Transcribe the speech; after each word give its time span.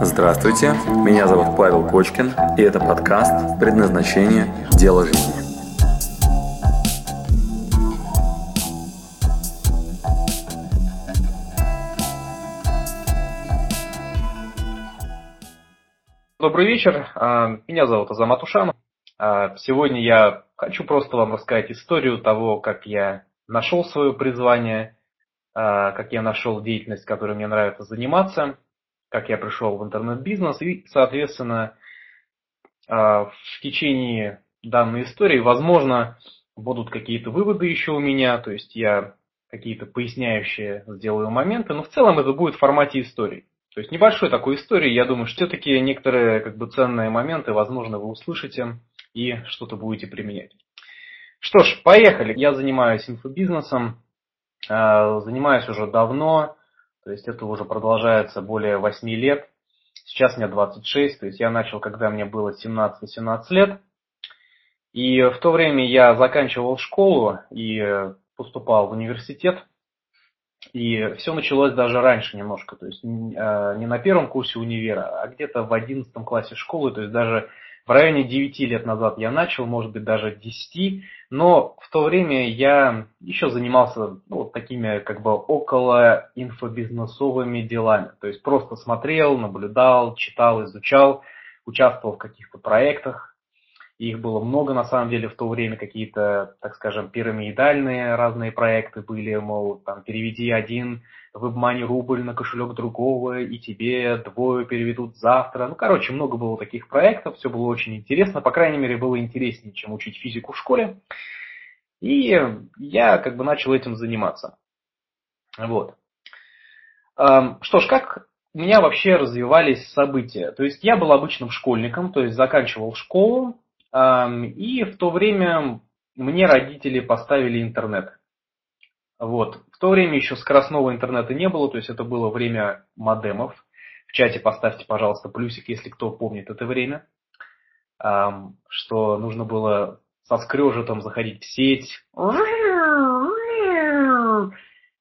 Здравствуйте, 0.00 0.74
меня 1.04 1.26
зовут 1.26 1.56
Павел 1.56 1.84
Кочкин, 1.84 2.30
и 2.56 2.62
это 2.62 2.78
подкаст 2.78 3.58
«Предназначение. 3.58 4.46
Дело 4.78 5.04
жизни». 5.04 5.42
Добрый 16.38 16.68
вечер, 16.68 17.08
а, 17.16 17.58
меня 17.66 17.86
зовут 17.86 18.12
Азамат 18.12 18.40
Ушанов. 18.44 18.76
А, 19.18 19.56
сегодня 19.56 20.00
я 20.00 20.44
хочу 20.54 20.84
просто 20.84 21.16
вам 21.16 21.32
рассказать 21.32 21.72
историю 21.72 22.18
того, 22.18 22.60
как 22.60 22.86
я 22.86 23.24
нашел 23.48 23.84
свое 23.84 24.12
призвание, 24.12 24.96
а, 25.54 25.90
как 25.90 26.12
я 26.12 26.22
нашел 26.22 26.60
деятельность, 26.60 27.04
которой 27.04 27.34
мне 27.34 27.48
нравится 27.48 27.82
заниматься– 27.82 28.58
как 29.08 29.28
я 29.28 29.38
пришел 29.38 29.76
в 29.76 29.84
интернет-бизнес, 29.84 30.60
и, 30.62 30.84
соответственно, 30.88 31.74
а, 32.88 33.26
в 33.26 33.60
течение 33.62 34.42
данной 34.62 35.04
истории, 35.04 35.38
возможно, 35.38 36.18
будут 36.56 36.90
какие-то 36.90 37.30
выводы 37.30 37.66
еще 37.66 37.92
у 37.92 38.00
меня, 38.00 38.38
то 38.38 38.50
есть 38.50 38.74
я 38.74 39.14
какие-то 39.50 39.86
поясняющие 39.86 40.84
сделаю 40.86 41.30
моменты, 41.30 41.72
но 41.74 41.82
в 41.82 41.88
целом 41.88 42.18
это 42.18 42.32
будет 42.32 42.56
в 42.56 42.58
формате 42.58 43.00
истории. 43.00 43.46
То 43.74 43.80
есть 43.80 43.92
небольшой 43.92 44.30
такой 44.30 44.56
истории, 44.56 44.90
я 44.90 45.04
думаю, 45.04 45.26
что 45.26 45.36
все-таки 45.36 45.78
некоторые 45.80 46.40
как 46.40 46.56
бы 46.56 46.66
ценные 46.66 47.10
моменты, 47.10 47.52
возможно, 47.52 47.98
вы 47.98 48.06
услышите 48.06 48.78
и 49.14 49.36
что-то 49.46 49.76
будете 49.76 50.06
применять. 50.06 50.52
Что 51.40 51.60
ж, 51.60 51.80
поехали. 51.84 52.34
Я 52.36 52.54
занимаюсь 52.54 53.08
инфобизнесом, 53.08 54.02
а, 54.68 55.20
занимаюсь 55.20 55.68
уже 55.68 55.86
давно, 55.86 56.56
то 57.08 57.12
есть 57.12 57.26
это 57.26 57.46
уже 57.46 57.64
продолжается 57.64 58.42
более 58.42 58.76
8 58.76 59.08
лет. 59.08 59.48
Сейчас 60.04 60.36
мне 60.36 60.46
26, 60.46 61.18
то 61.18 61.24
есть 61.24 61.40
я 61.40 61.48
начал, 61.48 61.80
когда 61.80 62.10
мне 62.10 62.26
было 62.26 62.52
17-17 62.52 63.44
лет. 63.48 63.80
И 64.92 65.22
в 65.22 65.38
то 65.38 65.50
время 65.50 65.86
я 65.86 66.14
заканчивал 66.16 66.76
школу 66.76 67.38
и 67.50 67.82
поступал 68.36 68.88
в 68.88 68.92
университет. 68.92 69.64
И 70.74 71.14
все 71.14 71.32
началось 71.32 71.72
даже 71.72 72.02
раньше 72.02 72.36
немножко, 72.36 72.76
то 72.76 72.84
есть 72.84 73.02
а, 73.02 73.74
не 73.76 73.86
на 73.86 73.98
первом 73.98 74.28
курсе 74.28 74.58
универа, 74.58 75.22
а 75.22 75.28
где-то 75.28 75.62
в 75.62 75.72
11 75.72 76.12
классе 76.26 76.56
школы, 76.56 76.92
то 76.92 77.00
есть 77.00 77.12
даже 77.12 77.48
в 77.88 77.90
районе 77.90 78.24
9 78.24 78.60
лет 78.60 78.84
назад 78.84 79.16
я 79.16 79.30
начал, 79.30 79.64
может 79.64 79.92
быть 79.92 80.04
даже 80.04 80.36
10, 80.36 81.04
но 81.30 81.74
в 81.80 81.90
то 81.90 82.04
время 82.04 82.46
я 82.50 83.06
еще 83.18 83.48
занимался 83.48 84.18
ну, 84.28 84.44
такими 84.44 84.98
как 84.98 85.22
бы 85.22 85.32
около 85.34 86.28
инфобизнесовыми 86.34 87.62
делами. 87.62 88.10
То 88.20 88.26
есть 88.26 88.42
просто 88.42 88.76
смотрел, 88.76 89.38
наблюдал, 89.38 90.16
читал, 90.16 90.64
изучал, 90.64 91.22
участвовал 91.64 92.16
в 92.16 92.18
каких-то 92.18 92.58
проектах, 92.58 93.27
их 93.98 94.20
было 94.20 94.42
много, 94.42 94.74
на 94.74 94.84
самом 94.84 95.10
деле, 95.10 95.28
в 95.28 95.34
то 95.34 95.48
время 95.48 95.76
какие-то, 95.76 96.54
так 96.60 96.76
скажем, 96.76 97.10
пирамидальные 97.10 98.14
разные 98.14 98.52
проекты 98.52 99.02
были, 99.02 99.34
мол, 99.34 99.78
там, 99.84 100.02
переведи 100.04 100.50
один 100.52 101.02
WebMoney 101.34 101.82
рубль 101.82 102.22
на 102.22 102.32
кошелек 102.32 102.74
другого, 102.74 103.40
и 103.40 103.58
тебе 103.58 104.16
двое 104.18 104.66
переведут 104.66 105.16
завтра. 105.16 105.66
Ну, 105.66 105.74
короче, 105.74 106.12
много 106.12 106.36
было 106.36 106.56
таких 106.56 106.88
проектов, 106.88 107.36
все 107.36 107.50
было 107.50 107.66
очень 107.66 107.96
интересно, 107.96 108.40
по 108.40 108.52
крайней 108.52 108.78
мере, 108.78 108.96
было 108.96 109.18
интереснее, 109.18 109.74
чем 109.74 109.92
учить 109.92 110.16
физику 110.16 110.52
в 110.52 110.58
школе. 110.58 111.00
И 112.00 112.40
я 112.78 113.18
как 113.18 113.36
бы 113.36 113.42
начал 113.42 113.74
этим 113.74 113.96
заниматься. 113.96 114.56
Вот. 115.58 115.96
Что 117.16 117.80
ж, 117.80 117.88
как 117.88 118.28
у 118.54 118.60
меня 118.60 118.80
вообще 118.80 119.16
развивались 119.16 119.88
события? 119.88 120.52
То 120.52 120.62
есть 120.62 120.84
я 120.84 120.96
был 120.96 121.10
обычным 121.10 121.50
школьником, 121.50 122.12
то 122.12 122.22
есть 122.22 122.36
заканчивал 122.36 122.94
школу, 122.94 123.56
и 123.94 124.84
в 124.84 124.96
то 124.98 125.10
время 125.10 125.80
мне 126.16 126.46
родители 126.46 127.00
поставили 127.00 127.62
интернет. 127.62 128.18
Вот. 129.18 129.62
В 129.72 129.78
то 129.78 129.90
время 129.90 130.16
еще 130.16 130.36
скоростного 130.36 130.92
интернета 130.92 131.34
не 131.34 131.48
было, 131.48 131.70
то 131.70 131.76
есть 131.76 131.88
это 131.88 132.04
было 132.04 132.30
время 132.30 132.84
модемов. 132.96 133.54
В 134.06 134.12
чате 134.12 134.40
поставьте, 134.40 134.84
пожалуйста, 134.86 135.28
плюсик, 135.28 135.68
если 135.68 135.90
кто 135.90 136.10
помнит 136.10 136.50
это 136.50 136.66
время. 136.66 137.06
Что 137.98 139.18
нужно 139.18 139.44
было 139.44 140.00
со 140.24 140.38
скрежетом 140.38 141.00
заходить 141.00 141.42
в 141.42 141.46
сеть. 141.46 142.02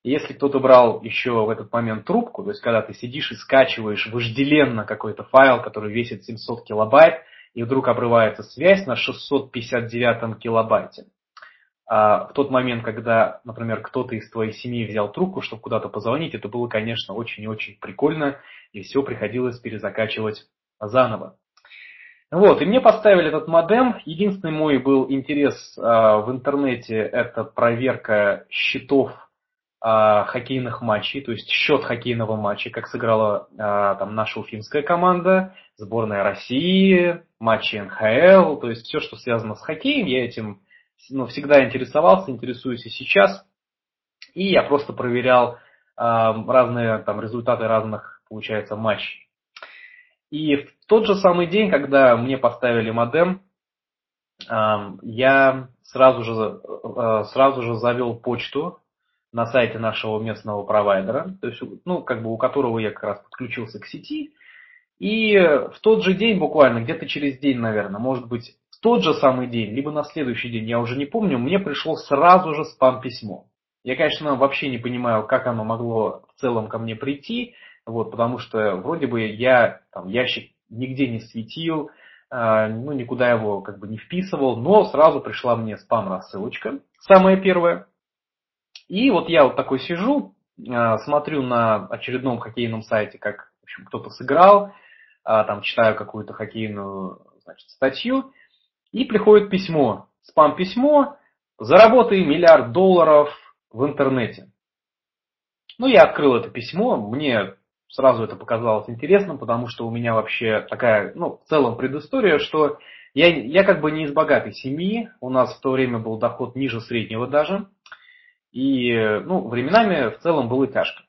Если 0.04 0.34
кто-то 0.34 0.60
брал 0.60 1.02
еще 1.04 1.32
в 1.46 1.50
этот 1.50 1.72
момент 1.74 2.06
трубку, 2.06 2.44
то 2.44 2.50
есть 2.52 2.62
когда 2.62 2.82
ты 2.82 2.94
сидишь 2.94 3.32
и 3.32 3.36
скачиваешь 3.36 4.08
вожделенно 4.08 4.86
какой-то 4.86 5.24
файл, 5.24 5.62
который 5.62 5.92
весит 5.92 6.24
700 6.24 6.64
килобайт, 6.66 7.22
и 7.58 7.64
вдруг 7.64 7.88
обрывается 7.88 8.44
связь 8.44 8.86
на 8.86 8.96
659 8.96 10.38
килобайте. 10.38 11.06
А 11.90 12.28
в 12.28 12.34
тот 12.34 12.52
момент, 12.52 12.84
когда, 12.84 13.42
например, 13.46 13.82
кто-то 13.82 14.14
из 14.14 14.30
твоей 14.30 14.54
семьи 14.54 14.86
взял 14.86 15.12
трубку, 15.12 15.42
чтобы 15.42 15.64
куда-то 15.64 15.90
позвонить, 15.90 16.36
это 16.36 16.50
было, 16.50 16.68
конечно, 16.68 17.16
очень 17.16 17.46
и 17.46 17.48
очень 17.48 17.80
прикольно, 17.80 18.38
и 18.74 18.82
все 18.82 19.02
приходилось 19.02 19.58
перезакачивать 19.60 20.46
заново. 20.80 21.36
Вот, 22.30 22.62
и 22.62 22.66
мне 22.66 22.80
поставили 22.80 23.30
этот 23.30 23.48
модем. 23.48 23.96
Единственный 24.06 24.52
мой 24.52 24.78
был 24.78 25.10
интерес 25.10 25.76
а, 25.80 26.20
в 26.20 26.32
интернете– 26.32 26.98
это 27.12 27.44
проверка 27.44 28.46
счетов 28.52 29.12
а, 29.90 30.26
хоккейных 30.26 30.82
матчей, 30.82 31.22
то 31.22 31.32
есть 31.32 31.50
счет 31.50 31.86
хоккейного 31.86 32.36
матча, 32.36 32.70
как 32.70 32.88
сыграла 32.88 33.48
а, 33.58 33.96
там 33.96 34.16
наша 34.16 34.38
уфимская 34.38 34.82
команда, 34.82 35.56
сборная 35.78 36.24
России, 36.24 37.24
матчи 37.40 37.78
НХЛ, 37.78 38.58
то 38.58 38.70
есть 38.70 38.86
все, 38.86 39.00
что 39.00 39.16
связано 39.16 39.56
с 39.56 39.62
хоккеем, 39.62 40.06
я 40.06 40.26
этим 40.26 40.60
ну, 41.10 41.26
всегда 41.28 41.64
интересовался, 41.64 42.32
интересуюсь 42.32 42.86
и 42.86 42.90
сейчас. 42.90 43.46
И 44.34 44.50
я 44.50 44.64
просто 44.64 44.92
проверял 44.92 45.58
а, 45.96 46.34
разные 46.34 46.98
там 46.98 47.22
результаты 47.22 47.66
разных, 47.66 48.22
получается, 48.28 48.76
матчей. 48.76 49.30
И 50.32 50.58
в 50.58 50.68
тот 50.90 51.06
же 51.06 51.16
самый 51.16 51.48
день, 51.48 51.72
когда 51.72 52.18
мне 52.18 52.38
поставили 52.38 52.92
модем, 52.92 53.42
я 54.50 55.70
сразу 55.82 56.24
же, 56.24 56.62
сразу 57.32 57.62
же 57.62 57.76
завел 57.76 58.18
почту 58.18 58.82
на 59.38 59.46
сайте 59.46 59.78
нашего 59.78 60.20
местного 60.20 60.64
провайдера, 60.64 61.36
то 61.40 61.48
есть, 61.48 61.62
ну, 61.86 62.02
как 62.02 62.24
бы 62.24 62.34
у 62.34 62.38
которого 62.38 62.80
я 62.80 62.90
как 62.90 63.04
раз 63.04 63.20
подключился 63.20 63.80
к 63.80 63.86
сети. 63.86 64.34
И 64.98 65.38
в 65.38 65.80
тот 65.82 66.04
же 66.04 66.16
день, 66.16 66.40
буквально, 66.40 66.80
где-то 66.80 67.08
через 67.08 67.38
день, 67.38 67.60
наверное, 67.60 68.00
может 68.00 68.28
быть, 68.28 68.56
в 68.72 68.82
тот 68.82 69.04
же 69.04 69.14
самый 69.14 69.46
день, 69.46 69.76
либо 69.76 69.92
на 69.92 70.04
следующий 70.04 70.50
день, 70.50 70.66
я 70.66 70.80
уже 70.80 70.98
не 70.98 71.06
помню, 71.06 71.38
мне 71.38 71.60
пришло 71.60 71.96
сразу 71.96 72.56
же 72.56 72.66
спам-письмо. 72.66 73.46
Я, 73.84 73.96
конечно, 73.96 74.36
вообще 74.36 74.70
не 74.70 74.80
понимаю, 74.80 75.28
как 75.28 75.46
оно 75.46 75.64
могло 75.64 76.24
в 76.36 76.42
целом 76.42 76.68
ко 76.68 76.80
мне 76.80 76.96
прийти, 76.96 77.54
вот, 77.86 78.10
потому 78.10 78.40
что 78.40 78.76
вроде 78.78 79.06
бы 79.06 79.22
я 79.22 79.82
там, 79.94 80.08
ящик 80.08 80.52
нигде 80.68 81.08
не 81.08 81.20
светил, 81.20 81.92
э, 82.32 82.68
ну, 82.70 82.92
никуда 82.92 83.30
его 83.30 83.62
как 83.62 83.78
бы 83.78 83.88
не 83.88 83.98
вписывал, 83.98 84.58
но 84.58 84.86
сразу 84.86 85.22
пришла 85.22 85.56
мне 85.56 85.78
спам-рассылочка, 85.78 86.80
самая 87.02 87.38
первая, 87.38 87.86
и 88.88 89.10
вот 89.12 89.30
я 89.30 89.44
вот 89.44 89.56
такой 89.56 89.80
сижу, 89.80 90.34
а, 90.70 90.98
смотрю 91.00 91.44
на 91.44 91.88
очередном 91.88 92.40
хоккейном 92.40 92.84
сайте, 92.84 93.18
как 93.18 93.52
в 93.62 93.64
общем, 93.64 93.86
кто-то 93.86 94.10
сыграл, 94.10 94.74
а, 95.24 95.44
там 95.44 95.62
читаю 95.62 95.96
какую-то 95.96 96.34
хоккейную 96.34 97.20
значит, 97.44 97.70
статью, 97.70 98.32
и 98.92 99.06
приходит 99.06 99.50
письмо, 99.50 100.08
спам-письмо, 100.22 101.18
заработай 101.60 102.24
миллиард 102.24 102.72
долларов 102.72 103.30
в 103.72 103.86
интернете. 103.86 104.50
Ну, 105.78 105.88
я 105.88 106.04
открыл 106.04 106.36
это 106.36 106.50
письмо, 106.50 106.98
мне 106.98 107.56
сразу 107.90 108.24
это 108.24 108.36
показалось 108.36 108.90
интересным, 108.90 109.38
потому 109.38 109.68
что 109.68 109.86
у 109.88 109.92
меня 109.92 110.14
вообще 110.14 110.62
такая, 110.70 111.14
ну, 111.14 111.40
в 111.44 111.48
целом 111.48 111.78
предыстория, 111.78 112.40
что 112.40 112.80
я, 113.14 113.28
я 113.28 113.64
как 113.64 113.82
бы 113.82 113.92
не 113.92 114.04
из 114.04 114.14
богатой 114.14 114.54
семьи, 114.54 115.10
у 115.22 115.30
нас 115.30 115.56
в 115.56 115.62
то 115.62 115.72
время 115.72 116.00
был 116.00 116.18
доход 116.18 116.56
ниже 116.56 116.82
среднего 116.82 117.28
даже, 117.28 117.68
и, 118.58 119.22
ну, 119.24 119.48
временами 119.48 120.10
в 120.10 120.18
целом 120.18 120.50
было 120.50 120.66
тяжко. 120.66 121.04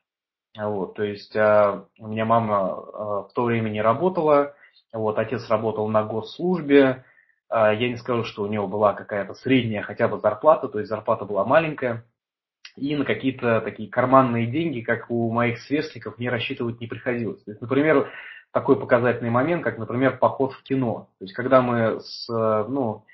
Вот, 0.55 0.97
то 0.97 1.03
есть 1.03 1.35
а, 1.35 1.87
у 1.99 2.09
меня 2.09 2.27
мама 2.27 2.57
а, 2.59 3.23
в 3.23 3.33
то 3.33 3.45
время 3.45 3.71
не 3.71 3.81
работала, 3.81 4.55
вот, 4.93 5.19
отец 5.19 5.49
работал 5.49 5.89
на 5.89 6.05
госслужбе, 6.05 7.05
а, 7.49 7.73
я 7.73 7.89
не 7.89 7.97
скажу, 7.97 8.25
что 8.25 8.43
у 8.43 8.49
него 8.49 8.67
была 8.67 8.93
какая-то 8.93 9.33
средняя 9.33 9.83
хотя 9.83 10.09
бы 10.09 10.19
зарплата, 10.19 10.69
то 10.69 10.79
есть 10.79 10.91
зарплата 10.91 11.25
была 11.25 11.47
маленькая, 11.47 12.05
и 12.77 12.95
на 12.95 13.07
какие-то 13.07 13.63
такие 13.63 13.89
карманные 13.89 14.47
деньги, 14.47 14.83
как 14.83 15.11
у 15.11 15.31
моих 15.31 15.61
сверстников, 15.61 16.19
мне 16.19 16.29
рассчитывать 16.29 16.83
не 16.83 16.87
приходилось. 16.87 17.43
То 17.45 17.53
есть, 17.53 17.63
например, 17.63 18.11
такой 18.53 18.79
показательный 18.79 19.31
момент, 19.31 19.65
как, 19.65 19.79
например, 19.79 20.19
поход 20.19 20.53
в 20.53 20.63
кино. 20.65 21.09
То 21.19 21.25
есть, 21.25 21.33
когда 21.33 21.63
мы 21.63 22.01
с, 22.01 22.29
ну, 22.29 23.05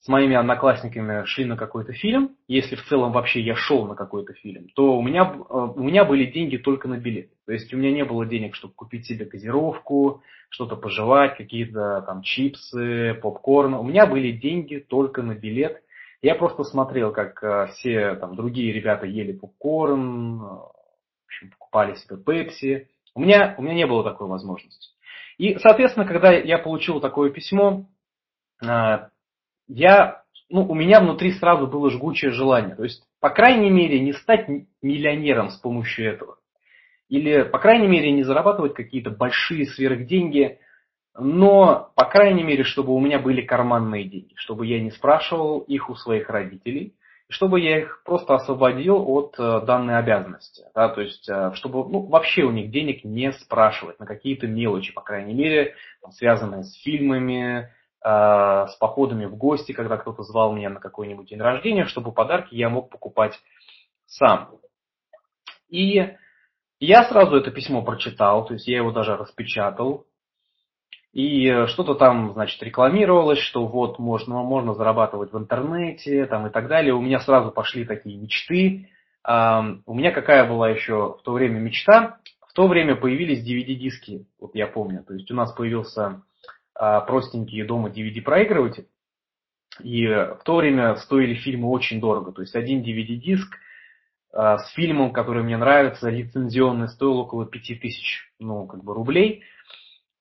с 0.00 0.08
моими 0.08 0.34
одноклассниками 0.34 1.24
шли 1.26 1.44
на 1.44 1.56
какой-то 1.56 1.92
фильм, 1.92 2.36
если 2.48 2.74
в 2.74 2.84
целом 2.86 3.12
вообще 3.12 3.40
я 3.40 3.54
шел 3.54 3.86
на 3.86 3.94
какой-то 3.94 4.32
фильм, 4.32 4.68
то 4.74 4.96
у 4.96 5.02
меня, 5.02 5.34
э, 5.34 5.52
у 5.52 5.82
меня 5.82 6.06
были 6.06 6.24
деньги 6.24 6.56
только 6.56 6.88
на 6.88 6.96
билет. 6.96 7.28
То 7.46 7.52
есть 7.52 7.72
у 7.74 7.76
меня 7.76 7.92
не 7.92 8.04
было 8.04 8.24
денег, 8.24 8.54
чтобы 8.54 8.72
купить 8.72 9.06
себе 9.06 9.26
газировку, 9.26 10.22
что-то 10.48 10.76
пожевать, 10.76 11.36
какие-то 11.36 12.02
там 12.06 12.22
чипсы, 12.22 13.14
попкорн. 13.22 13.74
У 13.74 13.82
меня 13.82 14.06
были 14.06 14.32
деньги 14.32 14.78
только 14.78 15.22
на 15.22 15.34
билет. 15.34 15.82
Я 16.22 16.34
просто 16.34 16.64
смотрел, 16.64 17.12
как 17.12 17.42
э, 17.44 17.66
все 17.72 18.14
там 18.14 18.36
другие 18.36 18.72
ребята 18.72 19.04
ели 19.04 19.32
попкорн, 19.32 20.36
э, 20.36 20.46
в 20.46 21.26
общем, 21.26 21.50
покупали 21.50 21.94
себе 21.96 22.16
пепси. 22.16 22.88
У 23.14 23.20
меня, 23.20 23.54
у 23.58 23.62
меня 23.62 23.74
не 23.74 23.86
было 23.86 24.02
такой 24.02 24.28
возможности. 24.28 24.94
И, 25.36 25.58
соответственно, 25.58 26.06
когда 26.06 26.32
я 26.32 26.56
получил 26.56 27.00
такое 27.00 27.30
письмо, 27.30 27.86
я, 29.70 30.22
ну, 30.48 30.66
у 30.66 30.74
меня 30.74 31.00
внутри 31.00 31.32
сразу 31.32 31.66
было 31.66 31.90
жгучее 31.90 32.32
желание. 32.32 32.74
То 32.74 32.82
есть, 32.82 33.02
по 33.20 33.30
крайней 33.30 33.70
мере, 33.70 34.00
не 34.00 34.12
стать 34.12 34.48
миллионером 34.82 35.50
с 35.50 35.56
помощью 35.56 36.12
этого. 36.12 36.36
Или, 37.08 37.42
по 37.42 37.58
крайней 37.58 37.88
мере, 37.88 38.12
не 38.12 38.22
зарабатывать 38.22 38.74
какие-то 38.74 39.10
большие 39.10 39.66
сверхденьги, 39.66 40.58
но, 41.18 41.90
по 41.96 42.04
крайней 42.04 42.44
мере, 42.44 42.64
чтобы 42.64 42.94
у 42.94 43.00
меня 43.00 43.18
были 43.18 43.42
карманные 43.42 44.04
деньги, 44.04 44.32
чтобы 44.36 44.66
я 44.66 44.80
не 44.80 44.90
спрашивал 44.90 45.60
их 45.60 45.90
у 45.90 45.94
своих 45.94 46.28
родителей, 46.30 46.94
чтобы 47.28 47.60
я 47.60 47.78
их 47.78 48.02
просто 48.04 48.34
освободил 48.34 49.08
от 49.08 49.34
э, 49.38 49.60
данной 49.66 49.98
обязанности. 49.98 50.64
Да, 50.74 50.88
то 50.88 51.00
есть, 51.00 51.28
э, 51.28 51.52
чтобы 51.54 51.88
ну, 51.88 52.06
вообще 52.06 52.42
у 52.42 52.50
них 52.50 52.70
денег 52.70 53.04
не 53.04 53.32
спрашивать 53.32 54.00
на 54.00 54.06
какие-то 54.06 54.46
мелочи, 54.46 54.92
по 54.92 55.00
крайней 55.00 55.34
мере, 55.34 55.74
связанные 56.10 56.64
с 56.64 56.74
фильмами, 56.82 57.70
с 58.02 58.76
походами 58.80 59.26
в 59.26 59.36
гости, 59.36 59.72
когда 59.72 59.96
кто-то 59.96 60.22
звал 60.22 60.52
меня 60.54 60.70
на 60.70 60.80
какой-нибудь 60.80 61.28
день 61.28 61.40
рождения, 61.40 61.84
чтобы 61.84 62.12
подарки 62.12 62.54
я 62.54 62.68
мог 62.68 62.90
покупать 62.90 63.38
сам. 64.06 64.50
И 65.68 66.14
я 66.80 67.04
сразу 67.04 67.36
это 67.36 67.50
письмо 67.50 67.82
прочитал, 67.82 68.46
то 68.46 68.54
есть 68.54 68.66
я 68.66 68.78
его 68.78 68.90
даже 68.90 69.16
распечатал. 69.16 70.06
И 71.12 71.66
что-то 71.66 71.94
там, 71.94 72.32
значит, 72.34 72.62
рекламировалось, 72.62 73.40
что 73.40 73.66
вот 73.66 73.98
можно, 73.98 74.42
можно 74.42 74.74
зарабатывать 74.74 75.32
в 75.32 75.38
интернете 75.38 76.24
там, 76.26 76.46
и 76.46 76.50
так 76.50 76.68
далее. 76.68 76.94
У 76.94 77.00
меня 77.00 77.18
сразу 77.18 77.50
пошли 77.50 77.84
такие 77.84 78.16
мечты. 78.16 78.88
У 79.24 79.94
меня 79.94 80.12
какая 80.12 80.48
была 80.48 80.70
еще 80.70 81.16
в 81.18 81.22
то 81.22 81.32
время 81.32 81.58
мечта? 81.58 82.18
В 82.46 82.52
то 82.52 82.66
время 82.66 82.96
появились 82.96 83.44
DVD-диски, 83.44 84.26
вот 84.40 84.54
я 84.54 84.66
помню. 84.66 85.04
То 85.04 85.14
есть 85.14 85.30
у 85.30 85.34
нас 85.34 85.52
появился 85.52 86.22
простенькие 87.06 87.64
дома 87.64 87.90
DVD-проигрыватель. 87.90 88.88
И 89.82 90.06
в 90.06 90.40
то 90.44 90.56
время 90.56 90.96
стоили 90.96 91.34
фильмы 91.34 91.68
очень 91.68 92.00
дорого. 92.00 92.32
То 92.32 92.42
есть 92.42 92.54
один 92.54 92.82
DVD-диск 92.82 93.56
а, 94.32 94.58
с 94.58 94.70
фильмом, 94.72 95.12
который 95.12 95.42
мне 95.42 95.56
нравится, 95.56 96.08
лицензионный, 96.08 96.88
стоил 96.88 97.18
около 97.18 97.46
5000 97.46 98.32
ну, 98.38 98.66
как 98.66 98.84
бы, 98.84 98.94
рублей. 98.94 99.42